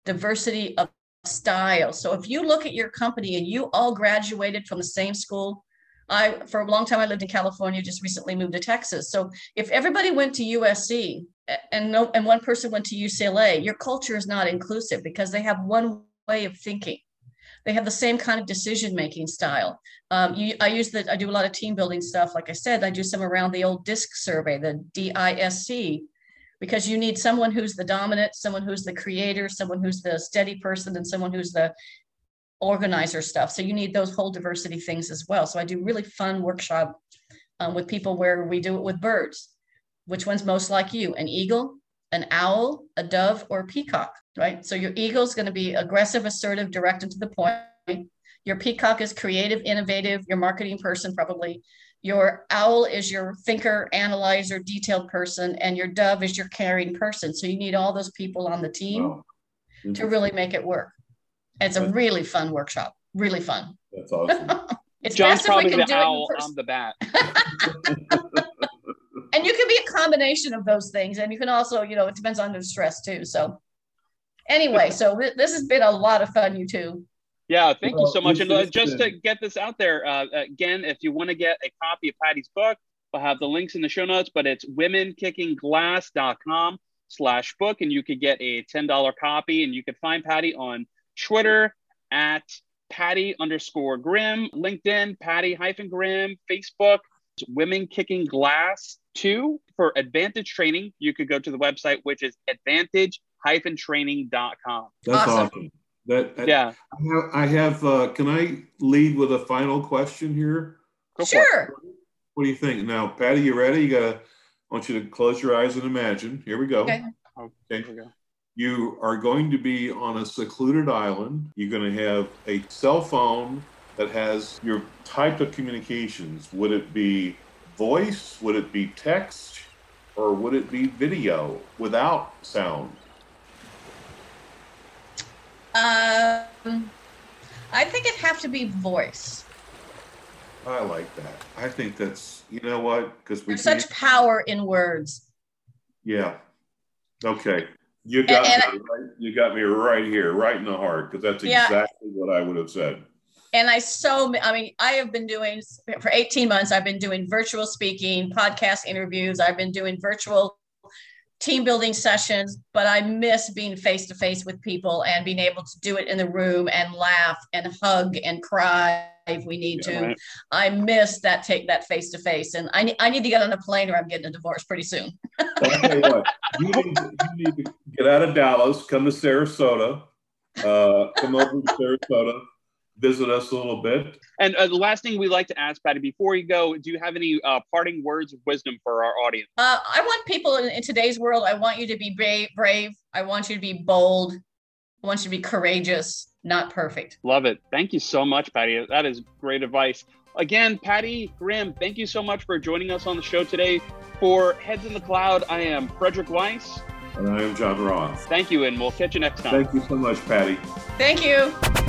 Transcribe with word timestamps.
diversity 0.04 0.76
of 0.76 0.90
style. 1.24 1.92
So 1.92 2.12
if 2.12 2.28
you 2.28 2.42
look 2.42 2.66
at 2.66 2.74
your 2.74 2.88
company 2.88 3.36
and 3.36 3.46
you 3.46 3.70
all 3.72 3.94
graduated 3.94 4.66
from 4.66 4.78
the 4.78 4.84
same 4.84 5.14
school, 5.14 5.64
I 6.08 6.40
for 6.48 6.62
a 6.62 6.70
long 6.70 6.86
time 6.86 6.98
I 6.98 7.06
lived 7.06 7.22
in 7.22 7.28
California, 7.28 7.82
just 7.82 8.02
recently 8.02 8.34
moved 8.34 8.54
to 8.54 8.58
Texas. 8.58 9.12
So 9.12 9.30
if 9.54 9.70
everybody 9.70 10.10
went 10.10 10.34
to 10.36 10.42
USC 10.42 11.24
and 11.70 11.92
no 11.92 12.10
and 12.14 12.26
one 12.26 12.40
person 12.40 12.72
went 12.72 12.86
to 12.86 12.96
UCLA, 12.96 13.64
your 13.64 13.74
culture 13.74 14.16
is 14.16 14.26
not 14.26 14.48
inclusive 14.48 15.04
because 15.04 15.30
they 15.30 15.42
have 15.42 15.64
one 15.64 16.02
way 16.26 16.46
of 16.46 16.56
thinking. 16.58 16.98
They 17.64 17.72
have 17.72 17.84
the 17.84 17.90
same 17.90 18.18
kind 18.18 18.40
of 18.40 18.46
decision 18.46 18.94
making 18.94 19.26
style. 19.26 19.80
Um, 20.10 20.34
you, 20.34 20.54
I 20.60 20.68
use 20.68 20.90
that. 20.90 21.10
I 21.10 21.16
do 21.16 21.30
a 21.30 21.32
lot 21.32 21.44
of 21.44 21.52
team 21.52 21.74
building 21.74 22.00
stuff. 22.00 22.34
Like 22.34 22.48
I 22.48 22.54
said, 22.54 22.82
I 22.82 22.90
do 22.90 23.02
some 23.02 23.22
around 23.22 23.52
the 23.52 23.64
old 23.64 23.84
DISC 23.84 24.16
survey, 24.16 24.58
the 24.58 24.82
DISC, 24.94 26.02
because 26.60 26.88
you 26.88 26.98
need 26.98 27.18
someone 27.18 27.52
who's 27.52 27.74
the 27.74 27.84
dominant, 27.84 28.34
someone 28.34 28.62
who's 28.62 28.84
the 28.84 28.94
creator, 28.94 29.48
someone 29.48 29.82
who's 29.82 30.02
the 30.02 30.18
steady 30.18 30.56
person, 30.56 30.96
and 30.96 31.06
someone 31.06 31.32
who's 31.32 31.52
the 31.52 31.74
organizer 32.60 33.22
stuff. 33.22 33.50
So 33.50 33.62
you 33.62 33.72
need 33.72 33.94
those 33.94 34.14
whole 34.14 34.30
diversity 34.30 34.80
things 34.80 35.10
as 35.10 35.26
well. 35.28 35.46
So 35.46 35.58
I 35.58 35.64
do 35.64 35.82
really 35.82 36.02
fun 36.02 36.42
workshop 36.42 37.00
um, 37.58 37.74
with 37.74 37.88
people 37.88 38.16
where 38.16 38.44
we 38.44 38.60
do 38.60 38.76
it 38.76 38.82
with 38.82 39.00
birds. 39.00 39.48
Which 40.06 40.26
one's 40.26 40.44
most 40.44 40.70
like 40.70 40.92
you? 40.92 41.14
An 41.14 41.28
eagle, 41.28 41.76
an 42.12 42.26
owl, 42.30 42.84
a 42.96 43.02
dove, 43.02 43.46
or 43.48 43.60
a 43.60 43.66
peacock, 43.66 44.14
right? 44.40 44.64
So 44.64 44.74
your 44.74 44.92
eagle 44.96 45.22
is 45.22 45.34
going 45.34 45.44
to 45.46 45.52
be 45.52 45.74
aggressive, 45.74 46.24
assertive, 46.24 46.70
direct 46.70 47.02
and 47.02 47.12
to 47.12 47.18
the 47.18 47.26
point. 47.28 48.08
Your 48.46 48.56
peacock 48.56 49.02
is 49.02 49.12
creative, 49.12 49.60
innovative, 49.66 50.24
your 50.26 50.38
marketing 50.38 50.78
person 50.78 51.14
probably. 51.14 51.60
Your 52.02 52.46
owl 52.48 52.86
is 52.86 53.12
your 53.12 53.34
thinker, 53.44 53.90
analyzer, 53.92 54.58
detailed 54.58 55.08
person, 55.08 55.56
and 55.56 55.76
your 55.76 55.86
dove 55.86 56.22
is 56.22 56.38
your 56.38 56.48
caring 56.48 56.94
person. 56.94 57.34
So 57.34 57.46
you 57.46 57.58
need 57.58 57.74
all 57.74 57.92
those 57.92 58.10
people 58.12 58.48
on 58.48 58.62
the 58.62 58.70
team 58.70 59.04
Wow. 59.04 59.24
to 59.92 60.06
really 60.06 60.32
make 60.32 60.54
it 60.54 60.64
work. 60.64 60.92
It's 61.60 61.76
a 61.76 61.90
really 61.90 62.24
fun 62.24 62.52
workshop, 62.52 62.94
really 63.12 63.40
fun. 63.40 63.76
That's 63.92 64.10
awesome. 64.10 64.62
It's 65.02 65.16
John's 65.16 65.40
best 65.40 65.48
if 65.48 65.48
we 65.48 65.54
probably 65.62 65.70
can 65.70 65.78
the 65.78 65.86
do 65.86 65.94
it 65.94 65.96
in 65.96 66.02
owl, 66.02 66.28
person. 66.28 66.50
I'm 66.50 66.54
the 66.56 66.62
bat. 66.62 66.94
and 69.32 69.46
you 69.46 69.54
can 69.54 69.66
be 69.66 69.78
a 69.82 69.86
combination 69.90 70.52
of 70.52 70.66
those 70.66 70.90
things 70.90 71.16
and 71.16 71.32
you 71.32 71.38
can 71.38 71.48
also 71.48 71.80
you 71.80 71.96
know 71.96 72.06
it 72.06 72.14
depends 72.14 72.38
on 72.38 72.52
the 72.52 72.62
stress 72.62 73.00
too 73.00 73.24
so 73.24 73.58
anyway 74.50 74.90
so 74.90 75.18
th- 75.18 75.34
this 75.36 75.52
has 75.52 75.64
been 75.64 75.82
a 75.82 75.90
lot 75.90 76.20
of 76.20 76.28
fun 76.30 76.54
you 76.54 76.66
two 76.66 77.02
Yeah, 77.48 77.72
thank 77.74 77.98
you 77.98 78.06
so 78.12 78.20
much. 78.20 78.38
And 78.38 78.52
uh, 78.52 78.58
has 78.58 78.70
just 78.70 78.98
to 78.98 79.10
get 79.10 79.38
this 79.40 79.56
out 79.56 79.76
there, 79.76 80.06
uh, 80.06 80.26
again, 80.32 80.84
if 80.84 80.98
you 81.00 81.10
want 81.10 81.30
to 81.30 81.34
get 81.34 81.56
a 81.64 81.70
copy 81.82 82.08
of 82.08 82.14
Patty's 82.22 82.48
book, 82.54 82.78
we'll 83.12 83.22
have 83.22 83.40
the 83.40 83.48
links 83.48 83.74
in 83.74 83.82
the 83.82 83.88
show 83.88 84.04
notes, 84.04 84.30
but 84.32 84.46
it's 84.46 84.64
womenkickingglass.com 84.64 86.78
slash 87.08 87.56
book, 87.58 87.80
and 87.80 87.92
you 87.92 88.04
could 88.04 88.20
get 88.20 88.40
a 88.40 88.62
$10 88.64 89.12
copy, 89.20 89.64
and 89.64 89.74
you 89.74 89.82
could 89.82 89.96
find 90.00 90.22
Patty 90.22 90.54
on 90.54 90.86
Twitter 91.20 91.74
at 92.12 92.44
Patty 92.88 93.34
underscore 93.40 93.96
Grimm, 93.96 94.48
LinkedIn, 94.54 95.18
Patty 95.20 95.54
hyphen 95.54 95.88
Grimm, 95.88 96.36
Facebook, 96.50 96.98
Women 97.48 97.86
Kicking 97.86 98.26
Glass 98.26 98.98
2 99.14 99.60
for 99.76 99.92
advantage 99.96 100.50
training. 100.50 100.92
You 100.98 101.14
could 101.14 101.28
go 101.28 101.38
to 101.38 101.50
the 101.50 101.58
website, 101.58 102.00
which 102.02 102.22
is 102.22 102.36
advantage 102.48 103.20
hyphen 103.44 103.76
training.com. 103.76 104.88
That's 105.04 105.18
Awesome. 105.18 105.46
awesome. 105.46 105.72
That, 106.06 106.36
that- 106.36 106.48
Yeah, 106.48 106.72
I 106.92 107.02
have, 107.14 107.30
I 107.34 107.46
have 107.46 107.84
uh, 107.84 108.08
can 108.08 108.28
I 108.28 108.62
lead 108.80 109.16
with 109.16 109.32
a 109.32 109.40
final 109.40 109.82
question 109.82 110.34
here? 110.34 110.76
go 111.16 111.24
sure 111.24 111.74
What 112.34 112.44
do 112.44 112.48
you 112.50 112.56
think? 112.56 112.86
Now, 112.86 113.08
Patty, 113.08 113.42
you 113.42 113.54
ready? 113.54 113.82
You 113.82 113.88
gotta, 113.90 114.16
I 114.16 114.74
want 114.74 114.88
you 114.88 115.00
to 115.02 115.08
close 115.08 115.42
your 115.42 115.56
eyes 115.56 115.76
and 115.76 115.84
imagine. 115.84 116.42
Here 116.44 116.58
we 116.58 116.66
go. 116.66 116.82
Okay. 116.82 117.02
Okay. 117.68 117.84
You 118.56 118.98
are 119.00 119.16
going 119.16 119.50
to 119.50 119.58
be 119.58 119.90
on 119.90 120.18
a 120.18 120.26
secluded 120.26 120.88
island. 120.88 121.50
You're 121.56 121.70
going 121.70 121.94
to 121.94 122.02
have 122.04 122.28
a 122.46 122.62
cell 122.68 123.00
phone 123.00 123.62
that 123.96 124.10
has 124.10 124.60
your 124.62 124.82
type 125.04 125.40
of 125.40 125.52
communications. 125.52 126.48
Would 126.52 126.72
it 126.72 126.92
be 126.92 127.36
voice? 127.76 128.36
Would 128.42 128.56
it 128.56 128.72
be 128.72 128.88
text? 128.88 129.60
Or 130.16 130.32
would 130.34 130.54
it 130.54 130.70
be 130.70 130.86
video 130.86 131.60
without 131.78 132.34
sound? 132.42 132.94
Um, 135.80 136.90
I 137.72 137.84
think 137.84 138.06
it'd 138.06 138.20
have 138.20 138.40
to 138.40 138.48
be 138.48 138.66
voice. 138.66 139.44
I 140.66 140.82
like 140.82 141.14
that. 141.16 141.44
I 141.56 141.68
think 141.68 141.96
that's 141.96 142.42
you 142.50 142.60
know 142.60 142.80
what 142.80 143.18
because 143.18 143.46
we 143.46 143.54
There's 143.54 143.62
such 143.62 143.88
power 143.90 144.40
in 144.40 144.66
words. 144.66 145.30
Yeah. 146.04 146.36
Okay. 147.24 147.66
You 148.04 148.26
got 148.26 148.46
and, 148.46 148.72
me 148.72 148.78
right, 148.78 149.10
you 149.18 149.34
got 149.34 149.54
me 149.54 149.62
right 149.62 150.04
here, 150.04 150.32
right 150.32 150.56
in 150.56 150.64
the 150.64 150.76
heart, 150.76 151.10
because 151.10 151.22
that's 151.22 151.44
yeah. 151.44 151.64
exactly 151.64 152.08
what 152.08 152.34
I 152.34 152.40
would 152.40 152.56
have 152.56 152.70
said. 152.70 153.02
And 153.52 153.68
I 153.68 153.78
so 153.78 154.32
I 154.42 154.52
mean, 154.52 154.74
I 154.78 154.92
have 154.92 155.12
been 155.12 155.26
doing 155.26 155.62
for 156.00 156.10
18 156.12 156.48
months, 156.48 156.72
I've 156.72 156.84
been 156.84 156.98
doing 156.98 157.28
virtual 157.28 157.66
speaking, 157.66 158.30
podcast 158.30 158.86
interviews, 158.86 159.40
I've 159.40 159.56
been 159.56 159.72
doing 159.72 159.98
virtual 160.00 160.58
team 161.40 161.64
building 161.64 161.94
sessions, 161.94 162.58
but 162.74 162.86
I 162.86 163.00
miss 163.00 163.50
being 163.50 163.74
face 163.74 164.06
to 164.06 164.14
face 164.14 164.44
with 164.44 164.60
people 164.60 165.04
and 165.04 165.24
being 165.24 165.38
able 165.38 165.62
to 165.62 165.80
do 165.80 165.96
it 165.96 166.06
in 166.06 166.18
the 166.18 166.28
room 166.28 166.68
and 166.70 166.92
laugh 166.94 167.38
and 167.52 167.74
hug 167.82 168.16
and 168.22 168.42
cry 168.42 169.08
if 169.26 169.44
we 169.44 169.56
need 169.56 169.80
yeah, 169.86 170.00
to. 170.00 170.06
Right. 170.08 170.16
I 170.52 170.70
miss 170.70 171.20
that 171.20 171.42
take 171.42 171.66
that 171.68 171.86
face 171.86 172.10
to 172.10 172.18
face, 172.18 172.54
and 172.54 172.68
I, 172.74 172.94
I 173.00 173.10
need 173.10 173.22
to 173.24 173.30
get 173.30 173.42
on 173.42 173.52
a 173.52 173.58
plane 173.58 173.90
or 173.90 173.96
I'm 173.96 174.08
getting 174.08 174.26
a 174.26 174.30
divorce 174.30 174.64
pretty 174.64 174.82
soon. 174.82 175.18
what, 175.38 176.26
you 176.60 176.66
need, 176.66 176.96
to, 176.96 177.10
you 177.36 177.44
need 177.44 177.64
to 177.64 177.74
get 177.96 178.06
out 178.06 178.22
of 178.22 178.34
Dallas, 178.34 178.84
come 178.84 179.06
to 179.06 179.10
Sarasota, 179.10 180.02
uh, 180.58 181.08
come 181.16 181.34
over 181.34 181.62
to 181.62 181.74
Sarasota, 181.74 182.40
visit 183.00 183.28
us 183.28 183.50
a 183.50 183.56
little 183.56 183.82
bit. 183.82 184.18
And 184.38 184.54
uh, 184.54 184.66
the 184.66 184.76
last 184.76 185.02
thing 185.02 185.18
we 185.18 185.28
like 185.28 185.48
to 185.48 185.58
ask, 185.58 185.82
Patty, 185.82 186.00
before 186.00 186.36
you 186.36 186.46
go, 186.46 186.76
do 186.76 186.90
you 186.90 186.98
have 187.02 187.16
any 187.16 187.40
uh, 187.44 187.60
parting 187.72 188.02
words 188.04 188.32
of 188.32 188.40
wisdom 188.46 188.76
for 188.82 189.04
our 189.04 189.12
audience? 189.26 189.48
Uh, 189.58 189.78
I 189.94 190.00
want 190.02 190.26
people 190.26 190.56
in, 190.56 190.68
in, 190.70 190.82
today's 190.82 191.18
world, 191.18 191.44
I 191.46 191.54
want 191.54 191.78
you 191.78 191.86
to 191.88 191.96
be 191.96 192.14
brave, 192.16 192.48
brave. 192.54 192.92
I 193.12 193.22
want 193.22 193.48
you 193.48 193.56
to 193.56 193.60
be 193.60 193.72
bold. 193.72 194.34
I 195.02 195.06
want 195.06 195.20
you 195.20 195.24
to 195.24 195.30
be 195.30 195.40
courageous, 195.40 196.30
not 196.44 196.70
perfect. 196.70 197.18
Love 197.22 197.46
it. 197.46 197.58
Thank 197.70 197.92
you 197.92 198.00
so 198.00 198.24
much, 198.24 198.52
Patty. 198.52 198.84
That 198.88 199.06
is 199.06 199.22
great 199.40 199.62
advice. 199.62 200.04
Again, 200.36 200.78
Patty 200.78 201.32
Grimm, 201.38 201.72
thank 201.74 201.98
you 201.98 202.06
so 202.06 202.22
much 202.22 202.44
for 202.44 202.58
joining 202.58 202.90
us 202.90 203.06
on 203.06 203.16
the 203.16 203.22
show 203.22 203.44
today. 203.44 203.80
For 204.20 204.52
Heads 204.54 204.84
in 204.84 204.92
the 204.92 205.00
Cloud, 205.00 205.44
I 205.48 205.60
am 205.60 205.88
Frederick 205.88 206.28
Weiss. 206.28 206.80
And 207.16 207.28
I 207.28 207.42
am 207.42 207.56
John 207.56 207.82
Roth. 207.82 208.26
Thank 208.26 208.50
you, 208.50 208.64
and 208.64 208.78
we'll 208.78 208.92
catch 208.92 209.14
you 209.14 209.20
next 209.20 209.42
time. 209.42 209.64
Thank 209.64 209.74
you 209.74 209.88
so 209.88 209.96
much, 209.96 210.24
Patty. 210.26 210.56
Thank 210.96 211.24
you. 211.24 211.79